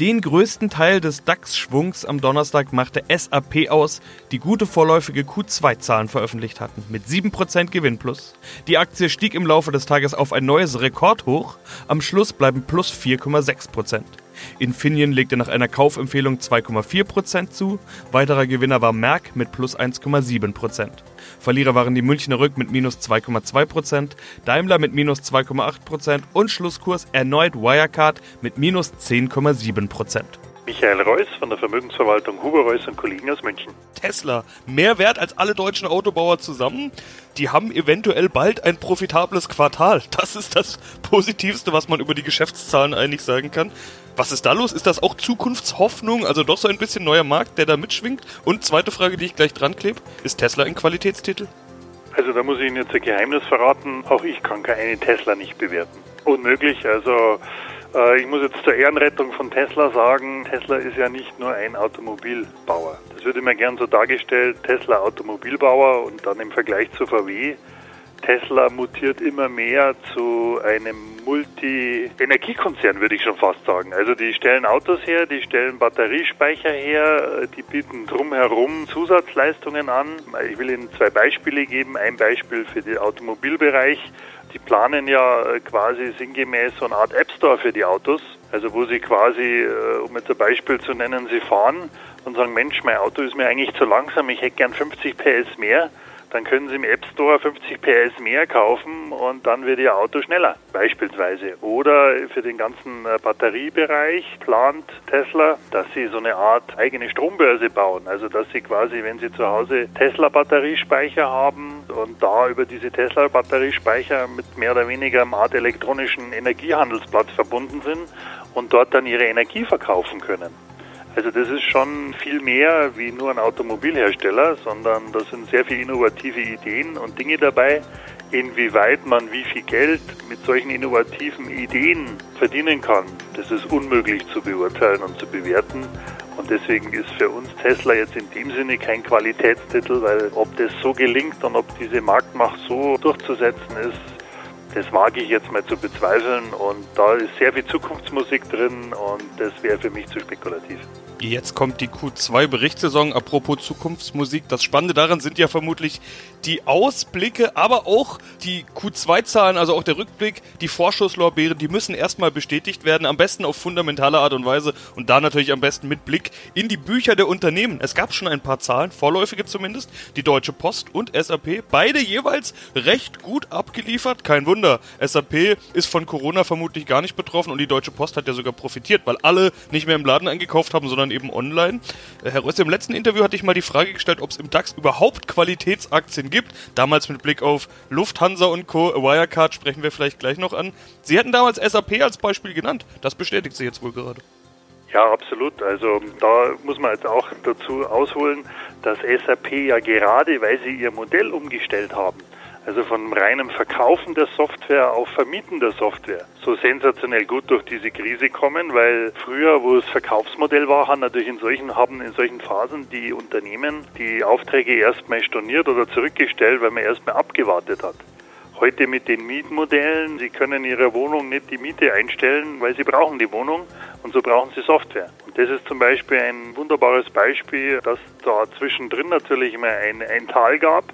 Den 0.00 0.20
größten 0.20 0.70
Teil 0.70 1.00
des 1.00 1.22
DAX-Schwungs 1.22 2.04
am 2.04 2.20
Donnerstag 2.20 2.72
machte 2.72 3.04
SAP 3.08 3.68
aus, 3.68 4.00
die 4.32 4.40
gute 4.40 4.66
vorläufige 4.66 5.20
Q2-Zahlen 5.20 6.08
veröffentlicht 6.08 6.60
hatten, 6.60 6.82
mit 6.88 7.06
7% 7.06 7.70
Gewinnplus. 7.70 8.34
Die 8.66 8.76
Aktie 8.76 9.08
stieg 9.08 9.34
im 9.34 9.46
Laufe 9.46 9.70
des 9.70 9.86
Tages 9.86 10.12
auf 10.12 10.32
ein 10.32 10.44
neues 10.44 10.80
Rekordhoch, 10.80 11.58
am 11.86 12.00
Schluss 12.00 12.32
bleiben 12.32 12.64
plus 12.66 12.92
4,6%. 12.92 14.02
Infineon 14.58 15.12
legte 15.12 15.36
nach 15.36 15.48
einer 15.48 15.68
Kaufempfehlung 15.68 16.38
2,4% 16.38 17.50
zu, 17.50 17.78
weiterer 18.12 18.46
Gewinner 18.46 18.80
war 18.80 18.92
Merck 18.92 19.36
mit 19.36 19.52
plus 19.52 19.78
1,7%. 19.78 20.88
Verlierer 21.40 21.74
waren 21.74 21.94
die 21.94 22.02
Münchner 22.02 22.38
Rück 22.38 22.56
mit 22.56 22.70
minus 22.70 22.98
2,2%, 22.98 24.10
Daimler 24.44 24.78
mit 24.78 24.94
minus 24.94 25.20
2,8% 25.20 26.22
und 26.32 26.50
Schlusskurs 26.50 27.06
erneut 27.12 27.54
Wirecard 27.54 28.20
mit 28.42 28.58
minus 28.58 28.92
10,7%. 28.94 30.22
Michael 30.66 31.02
Reuss 31.02 31.28
von 31.38 31.50
der 31.50 31.58
Vermögensverwaltung 31.58 32.42
Huber 32.42 32.62
Reuss 32.62 32.86
und 32.88 32.96
Kollegen 32.96 33.30
aus 33.30 33.42
München. 33.42 33.74
Tesla, 34.00 34.44
mehr 34.66 34.96
wert 34.96 35.18
als 35.18 35.36
alle 35.36 35.54
deutschen 35.54 35.86
Autobauer 35.86 36.38
zusammen. 36.38 36.90
Die 37.36 37.50
haben 37.50 37.70
eventuell 37.70 38.30
bald 38.30 38.64
ein 38.64 38.78
profitables 38.78 39.50
Quartal. 39.50 40.02
Das 40.10 40.36
ist 40.36 40.56
das 40.56 40.78
Positivste, 41.02 41.74
was 41.74 41.88
man 41.88 42.00
über 42.00 42.14
die 42.14 42.22
Geschäftszahlen 42.22 42.94
eigentlich 42.94 43.20
sagen 43.20 43.50
kann. 43.50 43.72
Was 44.16 44.30
ist 44.30 44.46
da 44.46 44.52
los? 44.52 44.72
Ist 44.72 44.86
das 44.86 45.02
auch 45.02 45.16
Zukunftshoffnung? 45.16 46.24
Also 46.24 46.44
doch 46.44 46.56
so 46.56 46.68
ein 46.68 46.78
bisschen 46.78 47.04
neuer 47.04 47.24
Markt, 47.24 47.58
der 47.58 47.66
da 47.66 47.76
mitschwingt? 47.76 48.22
Und 48.44 48.64
zweite 48.64 48.92
Frage, 48.92 49.16
die 49.16 49.24
ich 49.24 49.34
gleich 49.34 49.52
dran 49.52 49.74
klebe. 49.74 50.00
Ist 50.22 50.38
Tesla 50.38 50.64
ein 50.64 50.76
Qualitätstitel? 50.76 51.48
Also 52.16 52.32
da 52.32 52.44
muss 52.44 52.58
ich 52.60 52.66
Ihnen 52.66 52.76
jetzt 52.76 52.94
ein 52.94 53.00
Geheimnis 53.00 53.42
verraten. 53.48 54.04
Auch 54.08 54.22
ich 54.22 54.40
kann 54.42 54.62
keine 54.62 54.96
Tesla 54.98 55.34
nicht 55.34 55.58
bewerten. 55.58 55.98
Unmöglich. 56.24 56.86
Also 56.86 57.40
äh, 57.94 58.20
ich 58.20 58.26
muss 58.28 58.42
jetzt 58.42 58.62
zur 58.62 58.74
Ehrenrettung 58.74 59.32
von 59.32 59.50
Tesla 59.50 59.90
sagen, 59.90 60.44
Tesla 60.48 60.76
ist 60.76 60.96
ja 60.96 61.08
nicht 61.08 61.38
nur 61.40 61.52
ein 61.52 61.74
Automobilbauer. 61.74 62.98
Das 63.14 63.24
wird 63.24 63.36
immer 63.36 63.54
gern 63.54 63.76
so 63.78 63.86
dargestellt, 63.86 64.58
Tesla 64.62 64.98
Automobilbauer 64.98 66.04
und 66.04 66.24
dann 66.24 66.38
im 66.38 66.52
Vergleich 66.52 66.88
zu 66.92 67.04
VW. 67.06 67.56
Tesla 68.24 68.70
mutiert 68.70 69.20
immer 69.20 69.48
mehr 69.48 69.94
zu 70.14 70.58
einem 70.64 70.96
Multi-Energiekonzern, 71.24 73.00
würde 73.00 73.16
ich 73.16 73.22
schon 73.22 73.36
fast 73.36 73.64
sagen. 73.66 73.92
Also 73.92 74.14
die 74.14 74.32
stellen 74.32 74.64
Autos 74.64 75.00
her, 75.06 75.26
die 75.26 75.42
stellen 75.42 75.78
Batteriespeicher 75.78 76.70
her, 76.70 77.46
die 77.56 77.62
bieten 77.62 78.06
drumherum 78.06 78.86
Zusatzleistungen 78.88 79.88
an. 79.88 80.06
Ich 80.50 80.58
will 80.58 80.70
Ihnen 80.70 80.90
zwei 80.92 81.10
Beispiele 81.10 81.66
geben. 81.66 81.96
Ein 81.96 82.16
Beispiel 82.16 82.64
für 82.64 82.82
den 82.82 82.98
Automobilbereich. 82.98 83.98
Die 84.54 84.58
planen 84.58 85.06
ja 85.08 85.58
quasi 85.64 86.12
sinngemäß 86.16 86.72
so 86.78 86.86
eine 86.86 86.96
Art 86.96 87.12
App 87.12 87.30
Store 87.32 87.58
für 87.58 87.72
die 87.72 87.84
Autos. 87.84 88.22
Also 88.52 88.72
wo 88.72 88.84
sie 88.84 89.00
quasi, 89.00 89.64
äh, 89.64 89.98
um 90.06 90.16
jetzt 90.16 90.30
ein 90.30 90.36
Beispiel 90.36 90.80
zu 90.80 90.92
nennen, 90.92 91.26
sie 91.28 91.40
fahren 91.40 91.90
und 92.24 92.36
sagen, 92.36 92.54
Mensch, 92.54 92.82
mein 92.84 92.96
Auto 92.98 93.22
ist 93.22 93.34
mir 93.34 93.48
eigentlich 93.48 93.74
zu 93.74 93.84
langsam, 93.84 94.30
ich 94.30 94.40
hätte 94.40 94.56
gern 94.56 94.72
50 94.72 95.16
PS 95.16 95.58
mehr 95.58 95.90
dann 96.34 96.42
können 96.42 96.68
Sie 96.68 96.74
im 96.74 96.82
App 96.82 97.06
Store 97.12 97.38
50 97.38 97.80
PS 97.80 98.18
mehr 98.18 98.44
kaufen 98.48 99.12
und 99.12 99.46
dann 99.46 99.64
wird 99.66 99.78
Ihr 99.78 99.96
Auto 99.96 100.20
schneller, 100.20 100.56
beispielsweise. 100.72 101.56
Oder 101.60 102.16
für 102.28 102.42
den 102.42 102.58
ganzen 102.58 103.06
äh, 103.06 103.18
Batteriebereich 103.22 104.40
plant 104.40 104.84
Tesla, 105.06 105.58
dass 105.70 105.86
Sie 105.94 106.08
so 106.08 106.18
eine 106.18 106.34
Art 106.34 106.76
eigene 106.76 107.08
Strombörse 107.08 107.70
bauen. 107.70 108.08
Also, 108.08 108.28
dass 108.28 108.48
Sie 108.52 108.62
quasi, 108.62 109.04
wenn 109.04 109.20
Sie 109.20 109.30
zu 109.30 109.46
Hause 109.46 109.88
Tesla-Batteriespeicher 109.94 111.24
haben 111.24 111.84
und 111.86 112.20
da 112.20 112.48
über 112.48 112.64
diese 112.66 112.90
Tesla-Batteriespeicher 112.90 114.26
mit 114.26 114.58
mehr 114.58 114.72
oder 114.72 114.88
weniger 114.88 115.22
einem 115.22 115.34
Art 115.34 115.54
elektronischen 115.54 116.32
Energiehandelsplatz 116.32 117.30
verbunden 117.30 117.80
sind 117.82 118.08
und 118.54 118.72
dort 118.72 118.92
dann 118.92 119.06
Ihre 119.06 119.26
Energie 119.26 119.64
verkaufen 119.64 120.20
können. 120.20 120.52
Also 121.16 121.30
das 121.30 121.48
ist 121.48 121.62
schon 121.62 122.12
viel 122.14 122.40
mehr 122.40 122.90
wie 122.96 123.12
nur 123.12 123.30
ein 123.30 123.38
Automobilhersteller, 123.38 124.56
sondern 124.56 125.12
da 125.12 125.20
sind 125.20 125.48
sehr 125.48 125.64
viele 125.64 125.82
innovative 125.82 126.40
Ideen 126.40 126.96
und 126.96 127.16
Dinge 127.18 127.38
dabei. 127.38 127.82
Inwieweit 128.32 129.06
man 129.06 129.30
wie 129.30 129.44
viel 129.44 129.62
Geld 129.62 130.00
mit 130.28 130.44
solchen 130.44 130.70
innovativen 130.70 131.48
Ideen 131.50 132.16
verdienen 132.36 132.80
kann, 132.80 133.04
das 133.36 133.48
ist 133.52 133.70
unmöglich 133.70 134.26
zu 134.32 134.40
beurteilen 134.40 135.02
und 135.02 135.16
zu 135.20 135.26
bewerten. 135.26 135.86
Und 136.36 136.50
deswegen 136.50 136.92
ist 136.92 137.10
für 137.10 137.30
uns 137.30 137.48
Tesla 137.62 137.94
jetzt 137.94 138.16
in 138.16 138.28
dem 138.32 138.50
Sinne 138.50 138.76
kein 138.76 139.04
Qualitätstitel, 139.04 140.02
weil 140.02 140.32
ob 140.34 140.56
das 140.56 140.72
so 140.82 140.92
gelingt 140.92 141.44
und 141.44 141.54
ob 141.54 141.66
diese 141.78 142.00
Marktmacht 142.00 142.58
so 142.66 142.96
durchzusetzen 142.96 143.76
ist, 143.88 144.13
das 144.74 144.92
wage 144.92 145.22
ich 145.22 145.28
jetzt 145.28 145.50
mal 145.50 145.64
zu 145.64 145.76
bezweifeln. 145.76 146.52
Und 146.52 146.84
da 146.94 147.14
ist 147.14 147.36
sehr 147.38 147.52
viel 147.52 147.64
Zukunftsmusik 147.64 148.48
drin 148.50 148.92
und 148.92 149.22
das 149.38 149.52
wäre 149.62 149.78
für 149.78 149.90
mich 149.90 150.06
zu 150.08 150.20
spekulativ. 150.20 150.78
Jetzt 151.24 151.54
kommt 151.54 151.80
die 151.80 151.88
Q2-Berichtssaison. 151.88 153.14
Apropos 153.14 153.64
Zukunftsmusik. 153.64 154.44
Das 154.48 154.62
Spannende 154.62 154.92
daran 154.92 155.20
sind 155.20 155.38
ja 155.38 155.48
vermutlich 155.48 156.02
die 156.44 156.66
Ausblicke, 156.66 157.56
aber 157.56 157.86
auch 157.86 158.18
die 158.42 158.66
Q2-Zahlen, 158.76 159.56
also 159.56 159.74
auch 159.74 159.82
der 159.82 159.96
Rückblick, 159.96 160.42
die 160.60 160.68
Vorschusslorbeeren, 160.68 161.56
die 161.56 161.68
müssen 161.68 161.94
erstmal 161.94 162.30
bestätigt 162.30 162.84
werden. 162.84 163.06
Am 163.06 163.16
besten 163.16 163.46
auf 163.46 163.56
fundamentale 163.56 164.18
Art 164.18 164.34
und 164.34 164.44
Weise 164.44 164.74
und 164.96 165.08
da 165.08 165.18
natürlich 165.22 165.50
am 165.50 165.60
besten 165.60 165.88
mit 165.88 166.04
Blick 166.04 166.30
in 166.52 166.68
die 166.68 166.76
Bücher 166.76 167.16
der 167.16 167.26
Unternehmen. 167.26 167.78
Es 167.80 167.94
gab 167.94 168.12
schon 168.12 168.28
ein 168.28 168.40
paar 168.40 168.58
Zahlen, 168.58 168.90
vorläufige 168.90 169.46
zumindest. 169.46 169.88
Die 170.16 170.22
Deutsche 170.22 170.52
Post 170.52 170.94
und 170.94 171.12
SAP, 171.14 171.64
beide 171.70 172.00
jeweils 172.00 172.52
recht 172.74 173.22
gut 173.22 173.50
abgeliefert. 173.50 174.24
Kein 174.24 174.44
Wunder. 174.44 174.78
SAP 175.00 175.56
ist 175.72 175.86
von 175.86 176.04
Corona 176.04 176.44
vermutlich 176.44 176.84
gar 176.84 177.00
nicht 177.00 177.16
betroffen 177.16 177.50
und 177.50 177.56
die 177.56 177.66
Deutsche 177.66 177.92
Post 177.92 178.18
hat 178.18 178.28
ja 178.28 178.34
sogar 178.34 178.52
profitiert, 178.52 179.02
weil 179.06 179.16
alle 179.22 179.52
nicht 179.70 179.86
mehr 179.86 179.96
im 179.96 180.04
Laden 180.04 180.28
eingekauft 180.28 180.74
haben, 180.74 180.90
sondern 180.90 181.13
eben 181.14 181.30
online. 181.30 181.80
Äh, 182.22 182.30
Herr 182.30 182.44
Rösse, 182.44 182.62
im 182.62 182.70
letzten 182.70 182.94
Interview 182.94 183.24
hatte 183.24 183.36
ich 183.36 183.42
mal 183.42 183.54
die 183.54 183.62
Frage 183.62 183.92
gestellt, 183.92 184.20
ob 184.20 184.30
es 184.30 184.36
im 184.36 184.50
DAX 184.50 184.72
überhaupt 184.72 185.28
Qualitätsaktien 185.28 186.30
gibt. 186.30 186.52
Damals 186.74 187.08
mit 187.08 187.22
Blick 187.22 187.42
auf 187.42 187.68
Lufthansa 187.90 188.46
und 188.46 188.66
Co. 188.66 188.94
Wirecard 188.94 189.54
sprechen 189.54 189.82
wir 189.82 189.90
vielleicht 189.90 190.18
gleich 190.18 190.38
noch 190.38 190.52
an. 190.52 190.72
Sie 191.02 191.18
hätten 191.18 191.32
damals 191.32 191.56
SAP 191.56 192.02
als 192.02 192.18
Beispiel 192.18 192.54
genannt. 192.54 192.84
Das 193.00 193.14
bestätigt 193.14 193.56
Sie 193.56 193.64
jetzt 193.64 193.82
wohl 193.82 193.92
gerade. 193.92 194.20
Ja, 194.92 195.12
absolut. 195.12 195.60
Also 195.60 196.00
da 196.20 196.54
muss 196.62 196.78
man 196.78 196.92
jetzt 196.92 197.04
auch 197.04 197.26
dazu 197.42 197.84
ausholen, 197.84 198.44
dass 198.82 198.98
SAP 198.98 199.50
ja 199.52 199.80
gerade, 199.80 200.40
weil 200.40 200.60
sie 200.60 200.76
ihr 200.76 200.92
Modell 200.92 201.32
umgestellt 201.32 201.92
haben, 201.92 202.18
also 202.66 202.82
von 202.84 203.12
reinem 203.12 203.50
Verkaufen 203.50 204.14
der 204.14 204.26
Software 204.36 204.92
auf 204.92 205.08
Vermieten 205.08 205.60
der 205.60 205.72
Software, 205.72 206.24
so 206.42 206.54
sensationell 206.56 207.24
gut 207.26 207.44
durch 207.50 207.64
diese 207.64 207.90
Krise 207.90 208.30
kommen, 208.30 208.72
weil 208.72 209.12
früher, 209.24 209.62
wo 209.62 209.76
es 209.76 209.84
Verkaufsmodell 209.86 210.66
war, 210.68 210.88
haben 210.88 211.00
natürlich 211.00 211.28
in 211.28 211.38
solchen, 211.38 211.76
haben 211.76 212.00
in 212.00 212.12
solchen 212.12 212.40
Phasen 212.40 212.88
die 212.90 213.12
Unternehmen 213.12 213.84
die 213.98 214.24
Aufträge 214.24 214.76
erstmal 214.76 215.22
storniert 215.22 215.68
oder 215.68 215.86
zurückgestellt, 215.88 216.62
weil 216.62 216.70
man 216.70 216.84
erstmal 216.84 217.16
abgewartet 217.16 217.82
hat. 217.82 217.96
Heute 218.60 218.86
mit 218.86 219.08
den 219.08 219.26
Mietmodellen, 219.26 220.18
Sie 220.18 220.30
können 220.30 220.64
Ihre 220.64 220.94
Wohnung 220.94 221.28
nicht 221.28 221.50
die 221.50 221.58
Miete 221.58 221.92
einstellen, 221.92 222.60
weil 222.60 222.74
Sie 222.76 222.84
brauchen 222.84 223.18
die 223.18 223.30
Wohnung 223.32 223.66
und 224.04 224.12
so 224.12 224.22
brauchen 224.22 224.52
Sie 224.54 224.62
Software. 224.62 225.10
Und 225.26 225.36
das 225.36 225.50
ist 225.50 225.66
zum 225.66 225.80
Beispiel 225.80 226.18
ein 226.18 226.56
wunderbares 226.56 227.10
Beispiel, 227.10 227.80
dass 227.82 227.98
da 228.24 228.44
zwischendrin 228.56 229.08
natürlich 229.08 229.54
immer 229.54 229.66
ein, 229.66 230.02
ein 230.02 230.28
Tal 230.28 230.60
gab, 230.60 230.84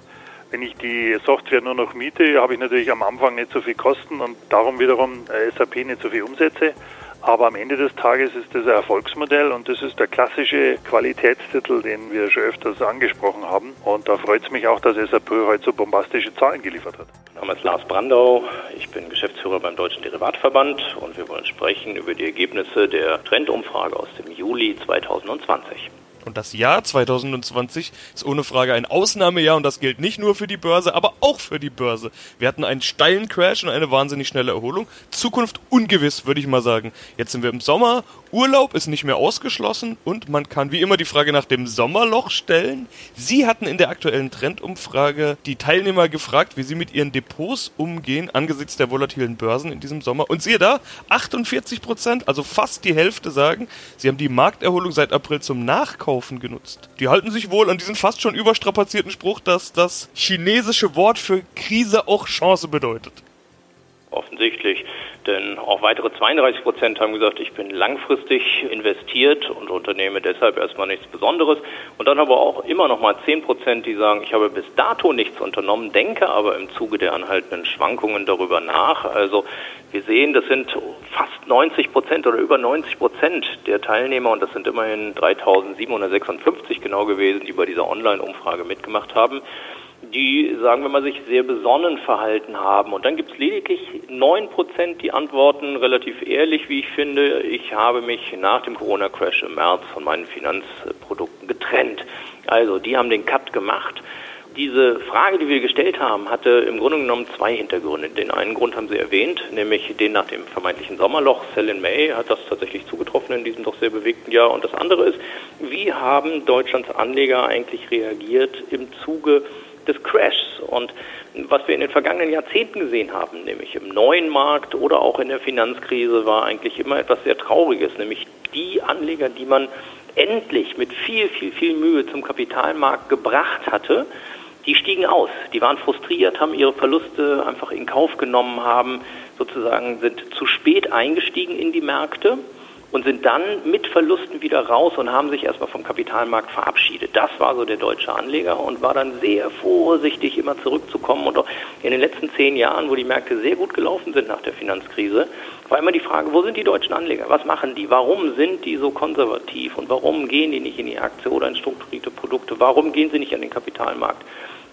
wenn 0.51 0.61
ich 0.61 0.75
die 0.75 1.17
Software 1.25 1.61
nur 1.61 1.73
noch 1.73 1.93
miete, 1.93 2.39
habe 2.39 2.53
ich 2.53 2.59
natürlich 2.59 2.91
am 2.91 3.01
Anfang 3.01 3.35
nicht 3.35 3.51
so 3.51 3.61
viel 3.61 3.73
Kosten 3.73 4.19
und 4.19 4.35
darum 4.49 4.79
wiederum 4.79 5.23
äh, 5.29 5.49
SAP 5.57 5.77
nicht 5.77 6.01
so 6.01 6.09
viel 6.09 6.23
Umsätze. 6.23 6.73
Aber 7.21 7.47
am 7.47 7.55
Ende 7.55 7.77
des 7.77 7.93
Tages 7.95 8.35
ist 8.35 8.53
das 8.53 8.63
ein 8.63 8.69
Erfolgsmodell 8.69 9.51
und 9.51 9.69
das 9.69 9.81
ist 9.83 9.99
der 9.99 10.07
klassische 10.07 10.77
Qualitätstitel, 10.83 11.81
den 11.81 12.11
wir 12.11 12.29
schon 12.31 12.43
öfters 12.43 12.81
angesprochen 12.81 13.43
haben. 13.43 13.75
Und 13.85 14.09
da 14.09 14.17
freut 14.17 14.43
es 14.43 14.51
mich 14.51 14.67
auch, 14.67 14.79
dass 14.79 14.95
SAP 14.95 15.29
heute 15.29 15.63
so 15.63 15.71
bombastische 15.71 16.33
Zahlen 16.35 16.63
geliefert 16.63 16.97
hat. 16.97 17.07
Mein 17.35 17.47
Name 17.47 17.53
ist 17.53 17.63
Lars 17.63 17.87
Brandau, 17.87 18.43
ich 18.75 18.89
bin 18.89 19.07
Geschäftsführer 19.07 19.59
beim 19.59 19.75
Deutschen 19.75 20.01
Derivatverband 20.01 20.97
und 20.99 21.15
wir 21.15 21.29
wollen 21.29 21.45
sprechen 21.45 21.95
über 21.95 22.15
die 22.15 22.25
Ergebnisse 22.25 22.89
der 22.89 23.23
Trendumfrage 23.23 23.95
aus 23.97 24.09
dem 24.17 24.31
Juli 24.31 24.75
2020. 24.83 25.91
Und 26.25 26.37
das 26.37 26.53
Jahr 26.53 26.83
2020 26.83 27.91
ist 28.13 28.25
ohne 28.25 28.43
Frage 28.43 28.73
ein 28.73 28.85
Ausnahmejahr 28.85 29.55
und 29.57 29.63
das 29.63 29.79
gilt 29.79 29.99
nicht 29.99 30.19
nur 30.19 30.35
für 30.35 30.47
die 30.47 30.57
Börse, 30.57 30.93
aber 30.93 31.13
auch 31.19 31.39
für 31.39 31.59
die 31.59 31.69
Börse. 31.69 32.11
Wir 32.39 32.47
hatten 32.47 32.63
einen 32.63 32.81
steilen 32.81 33.27
Crash 33.27 33.63
und 33.63 33.69
eine 33.69 33.91
wahnsinnig 33.91 34.27
schnelle 34.27 34.51
Erholung. 34.51 34.87
Zukunft 35.09 35.59
ungewiss, 35.69 36.25
würde 36.25 36.39
ich 36.39 36.47
mal 36.47 36.61
sagen. 36.61 36.91
Jetzt 37.17 37.31
sind 37.31 37.43
wir 37.43 37.49
im 37.49 37.61
Sommer, 37.61 38.03
Urlaub 38.31 38.73
ist 38.75 38.87
nicht 38.87 39.03
mehr 39.03 39.17
ausgeschlossen 39.17 39.97
und 40.05 40.29
man 40.29 40.47
kann 40.47 40.71
wie 40.71 40.79
immer 40.79 40.95
die 40.95 41.05
Frage 41.05 41.33
nach 41.33 41.45
dem 41.45 41.67
Sommerloch 41.67 42.29
stellen. 42.29 42.87
Sie 43.15 43.45
hatten 43.45 43.67
in 43.67 43.77
der 43.77 43.89
aktuellen 43.89 44.31
Trendumfrage 44.31 45.37
die 45.45 45.57
Teilnehmer 45.57 46.07
gefragt, 46.07 46.55
wie 46.55 46.63
sie 46.63 46.75
mit 46.75 46.93
ihren 46.93 47.11
Depots 47.11 47.71
umgehen 47.77 48.29
angesichts 48.29 48.77
der 48.77 48.89
volatilen 48.89 49.35
Börsen 49.35 49.71
in 49.71 49.79
diesem 49.81 50.01
Sommer. 50.01 50.29
Und 50.29 50.41
siehe 50.41 50.59
da, 50.59 50.79
48 51.09 51.81
Prozent, 51.81 52.27
also 52.27 52.43
fast 52.43 52.85
die 52.85 52.95
Hälfte 52.95 53.31
sagen, 53.31 53.67
sie 53.97 54.07
haben 54.07 54.17
die 54.17 54.29
Markterholung 54.29 54.91
seit 54.91 55.11
April 55.11 55.41
zum 55.41 55.65
Nachkauf 55.65 56.21
Einkaufen 56.21 56.39
genutzt. 56.39 56.89
Die 56.99 57.07
halten 57.07 57.31
sich 57.31 57.49
wohl 57.49 57.69
an 57.69 57.77
diesen 57.77 57.95
fast 57.95 58.21
schon 58.21 58.35
überstrapazierten 58.35 59.11
Spruch, 59.11 59.39
dass 59.39 59.71
das 59.71 60.09
chinesische 60.13 60.95
Wort 60.95 61.17
für 61.17 61.41
Krise 61.55 62.07
auch 62.07 62.27
Chance 62.27 62.67
bedeutet. 62.67 63.13
Offensichtlich. 64.11 64.83
Denn 65.25 65.57
auch 65.57 65.81
weitere 65.81 66.11
32 66.11 66.63
Prozent 66.63 66.99
haben 66.99 67.13
gesagt, 67.13 67.39
ich 67.39 67.53
bin 67.53 67.69
langfristig 67.69 68.65
investiert 68.69 69.49
und 69.49 69.69
unternehme 69.69 70.19
deshalb 70.19 70.57
erstmal 70.57 70.87
nichts 70.87 71.07
Besonderes. 71.07 71.59
Und 71.97 72.09
dann 72.09 72.19
aber 72.19 72.37
auch 72.37 72.65
immer 72.65 72.89
noch 72.89 72.99
mal 72.99 73.15
10 73.23 73.43
Prozent, 73.43 73.85
die 73.85 73.95
sagen, 73.95 74.21
ich 74.23 74.33
habe 74.33 74.49
bis 74.49 74.65
dato 74.75 75.13
nichts 75.13 75.39
unternommen, 75.39 75.93
denke 75.93 76.27
aber 76.27 76.57
im 76.57 76.69
Zuge 76.71 76.97
der 76.97 77.13
anhaltenden 77.13 77.65
Schwankungen 77.65 78.25
darüber 78.25 78.59
nach. 78.59 79.05
Also 79.05 79.45
Wir 79.91 80.03
sehen, 80.03 80.31
das 80.31 80.45
sind 80.45 80.71
fast 81.11 81.47
90 81.47 81.91
Prozent 81.91 82.25
oder 82.25 82.37
über 82.37 82.57
90 82.57 82.97
Prozent 82.97 83.45
der 83.67 83.81
Teilnehmer, 83.81 84.31
und 84.31 84.41
das 84.41 84.53
sind 84.53 84.65
immerhin 84.65 85.13
3756 85.15 86.79
genau 86.79 87.05
gewesen, 87.05 87.41
die 87.45 87.51
bei 87.51 87.65
dieser 87.65 87.89
Online-Umfrage 87.89 88.63
mitgemacht 88.63 89.15
haben, 89.15 89.41
die, 90.13 90.57
sagen 90.61 90.81
wir 90.81 90.89
mal, 90.89 91.03
sich 91.03 91.21
sehr 91.27 91.43
besonnen 91.43 91.97
verhalten 91.99 92.57
haben. 92.57 92.93
Und 92.93 93.05
dann 93.05 93.15
gibt 93.15 93.31
es 93.31 93.37
lediglich 93.37 93.79
9 94.09 94.49
Prozent, 94.49 95.01
die 95.01 95.11
antworten 95.11 95.77
relativ 95.77 96.21
ehrlich, 96.25 96.69
wie 96.69 96.79
ich 96.79 96.87
finde. 96.89 97.41
Ich 97.41 97.73
habe 97.73 98.01
mich 98.01 98.35
nach 98.39 98.63
dem 98.63 98.75
Corona-Crash 98.75 99.43
im 99.43 99.55
März 99.55 99.81
von 99.93 100.03
meinen 100.03 100.25
Finanzprodukten 100.25 101.47
getrennt. 101.47 102.05
Also, 102.47 102.79
die 102.79 102.97
haben 102.97 103.09
den 103.09 103.25
Cut 103.25 103.53
gemacht. 103.53 104.01
Diese 104.57 104.99
Frage, 104.99 105.37
die 105.37 105.47
wir 105.47 105.61
gestellt 105.61 105.97
haben, 105.97 106.29
hatte 106.29 106.49
im 106.49 106.77
Grunde 106.79 106.97
genommen 106.97 107.25
zwei 107.37 107.55
Hintergründe. 107.55 108.09
Den 108.09 108.31
einen 108.31 108.53
Grund 108.53 108.75
haben 108.75 108.89
Sie 108.89 108.97
erwähnt, 108.97 109.41
nämlich 109.53 109.95
den 109.95 110.11
nach 110.11 110.25
dem 110.25 110.43
vermeintlichen 110.43 110.97
Sommerloch. 110.97 111.41
Sell 111.55 111.69
in 111.69 111.79
May 111.79 112.09
hat 112.09 112.29
das 112.29 112.39
tatsächlich 112.49 112.85
zugetroffen 112.85 113.33
in 113.33 113.45
diesem 113.45 113.63
doch 113.63 113.75
sehr 113.79 113.91
bewegten 113.91 114.29
Jahr. 114.29 114.51
Und 114.51 114.65
das 114.65 114.73
andere 114.73 115.05
ist, 115.05 115.19
wie 115.61 115.93
haben 115.93 116.45
Deutschlands 116.45 116.89
Anleger 116.89 117.45
eigentlich 117.47 117.89
reagiert 117.91 118.61
im 118.71 118.89
Zuge 119.05 119.43
des 119.87 120.01
Crashs? 120.03 120.59
Und 120.67 120.93
was 121.49 121.67
wir 121.67 121.75
in 121.75 121.81
den 121.81 121.89
vergangenen 121.89 122.31
Jahrzehnten 122.31 122.79
gesehen 122.79 123.13
haben, 123.13 123.43
nämlich 123.43 123.75
im 123.75 123.89
neuen 123.89 124.29
Markt 124.29 124.75
oder 124.75 125.01
auch 125.01 125.19
in 125.19 125.29
der 125.29 125.39
Finanzkrise, 125.39 126.25
war 126.25 126.45
eigentlich 126.45 126.79
immer 126.79 126.99
etwas 126.99 127.23
sehr 127.23 127.37
Trauriges, 127.37 127.97
nämlich 127.97 128.27
die 128.53 128.81
Anleger, 128.81 129.29
die 129.29 129.45
man 129.45 129.67
endlich 130.15 130.77
mit 130.77 130.91
viel, 130.93 131.29
viel, 131.29 131.51
viel 131.51 131.75
Mühe 131.75 132.05
zum 132.05 132.21
Kapitalmarkt 132.21 133.09
gebracht 133.09 133.67
hatte, 133.67 134.05
die 134.65 134.75
stiegen 134.75 135.05
aus. 135.05 135.29
Die 135.53 135.61
waren 135.61 135.77
frustriert, 135.77 136.39
haben 136.39 136.53
ihre 136.53 136.73
Verluste 136.73 137.45
einfach 137.47 137.71
in 137.71 137.85
Kauf 137.85 138.17
genommen, 138.17 138.61
haben 138.61 139.01
sozusagen 139.37 139.99
sind 140.01 140.35
zu 140.35 140.45
spät 140.45 140.91
eingestiegen 140.91 141.57
in 141.57 141.71
die 141.71 141.81
Märkte 141.81 142.37
und 142.91 143.05
sind 143.05 143.25
dann 143.25 143.41
mit 143.65 143.87
Verlusten 143.87 144.41
wieder 144.41 144.67
raus 144.67 144.93
und 144.97 145.11
haben 145.11 145.29
sich 145.29 145.43
erstmal 145.43 145.69
vom 145.69 145.83
Kapitalmarkt 145.83 146.51
verabschiedet. 146.51 147.11
Das 147.13 147.29
war 147.39 147.55
so 147.55 147.65
der 147.65 147.77
deutsche 147.77 148.13
Anleger 148.13 148.59
und 148.59 148.81
war 148.81 148.93
dann 148.93 149.19
sehr 149.21 149.49
vorsichtig, 149.49 150.37
immer 150.37 150.61
zurückzukommen. 150.61 151.27
Und 151.27 151.39
in 151.83 151.91
den 151.91 151.99
letzten 152.01 152.29
zehn 152.31 152.57
Jahren, 152.57 152.89
wo 152.89 152.95
die 152.95 153.03
Märkte 153.03 153.39
sehr 153.39 153.55
gut 153.55 153.73
gelaufen 153.73 154.13
sind 154.13 154.27
nach 154.27 154.41
der 154.41 154.53
Finanzkrise, 154.53 155.27
war 155.69 155.79
immer 155.79 155.93
die 155.93 156.01
Frage, 156.01 156.33
wo 156.33 156.41
sind 156.41 156.57
die 156.57 156.65
deutschen 156.65 156.93
Anleger? 156.93 157.25
Was 157.29 157.45
machen 157.45 157.75
die? 157.75 157.89
Warum 157.89 158.35
sind 158.35 158.65
die 158.65 158.75
so 158.75 158.91
konservativ? 158.91 159.77
Und 159.77 159.89
warum 159.89 160.27
gehen 160.27 160.51
die 160.51 160.59
nicht 160.59 160.77
in 160.77 160.87
die 160.87 160.99
Aktie 160.99 161.31
oder 161.31 161.47
in 161.47 161.55
strukturierte 161.55 162.11
Produkte? 162.11 162.59
Warum 162.59 162.91
gehen 162.91 163.09
sie 163.09 163.19
nicht 163.19 163.33
an 163.33 163.41
den 163.41 163.49
Kapitalmarkt? 163.49 164.21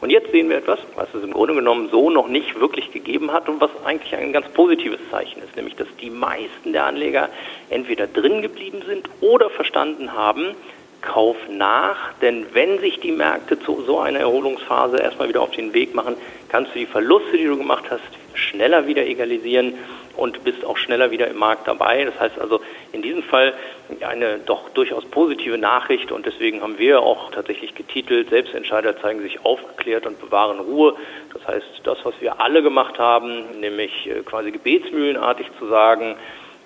Und 0.00 0.10
jetzt 0.10 0.30
sehen 0.30 0.48
wir 0.48 0.58
etwas, 0.58 0.78
was 0.94 1.12
es 1.12 1.24
im 1.24 1.32
Grunde 1.32 1.54
genommen 1.54 1.88
so 1.90 2.08
noch 2.08 2.28
nicht 2.28 2.60
wirklich 2.60 2.92
gegeben 2.92 3.32
hat 3.32 3.48
und 3.48 3.60
was 3.60 3.70
eigentlich 3.84 4.14
ein 4.14 4.32
ganz 4.32 4.48
positives 4.50 5.00
Zeichen 5.10 5.42
ist, 5.42 5.56
nämlich 5.56 5.74
dass 5.74 5.88
die 6.00 6.10
meisten 6.10 6.72
der 6.72 6.84
Anleger 6.84 7.28
entweder 7.68 8.06
drin 8.06 8.42
geblieben 8.42 8.82
sind 8.86 9.08
oder 9.20 9.50
verstanden 9.50 10.12
haben, 10.12 10.54
Kauf 11.00 11.36
nach, 11.48 12.12
denn 12.20 12.46
wenn 12.54 12.80
sich 12.80 12.98
die 12.98 13.12
Märkte 13.12 13.60
zu 13.60 13.82
so 13.82 14.00
einer 14.00 14.18
Erholungsphase 14.18 14.98
erstmal 14.98 15.28
wieder 15.28 15.42
auf 15.42 15.52
den 15.52 15.72
Weg 15.72 15.94
machen, 15.94 16.16
kannst 16.48 16.74
du 16.74 16.78
die 16.80 16.86
Verluste, 16.86 17.36
die 17.36 17.44
du 17.44 17.56
gemacht 17.56 17.84
hast, 17.88 18.02
schneller 18.34 18.86
wieder 18.88 19.06
egalisieren 19.06 19.74
und 20.18 20.44
bist 20.44 20.64
auch 20.64 20.76
schneller 20.76 21.10
wieder 21.10 21.28
im 21.28 21.36
Markt 21.36 21.68
dabei. 21.68 22.04
Das 22.04 22.18
heißt 22.18 22.38
also 22.38 22.60
in 22.92 23.02
diesem 23.02 23.22
Fall 23.22 23.54
eine 24.06 24.38
doch 24.38 24.68
durchaus 24.70 25.04
positive 25.04 25.56
Nachricht 25.56 26.12
und 26.12 26.26
deswegen 26.26 26.60
haben 26.60 26.78
wir 26.78 27.00
auch 27.00 27.30
tatsächlich 27.30 27.74
getitelt, 27.74 28.30
Selbstentscheider 28.30 29.00
zeigen 29.00 29.20
sich 29.22 29.44
aufgeklärt 29.44 30.06
und 30.06 30.20
bewahren 30.20 30.60
Ruhe. 30.60 30.94
Das 31.32 31.46
heißt, 31.46 31.66
das, 31.84 31.98
was 32.04 32.14
wir 32.20 32.40
alle 32.40 32.62
gemacht 32.62 32.98
haben, 32.98 33.60
nämlich 33.60 34.06
äh, 34.06 34.20
quasi 34.22 34.50
gebetsmühlenartig 34.50 35.46
zu 35.58 35.66
sagen, 35.66 36.16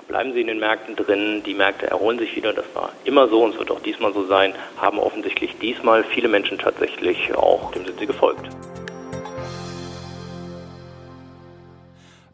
bleiben 0.08 0.32
Sie 0.32 0.40
in 0.40 0.48
den 0.48 0.58
Märkten 0.58 0.96
drin, 0.96 1.42
die 1.44 1.54
Märkte 1.54 1.86
erholen 1.86 2.18
sich 2.18 2.34
wieder, 2.36 2.52
das 2.52 2.66
war 2.74 2.92
immer 3.04 3.28
so 3.28 3.42
und 3.42 3.52
es 3.54 3.58
wird 3.58 3.70
auch 3.70 3.80
diesmal 3.80 4.12
so 4.12 4.24
sein, 4.24 4.54
haben 4.78 4.98
offensichtlich 4.98 5.58
diesmal 5.58 6.04
viele 6.04 6.28
Menschen 6.28 6.58
tatsächlich 6.58 7.34
auch, 7.34 7.72
dem 7.72 7.86
sind 7.86 7.98
sie 7.98 8.06
gefolgt. 8.06 8.48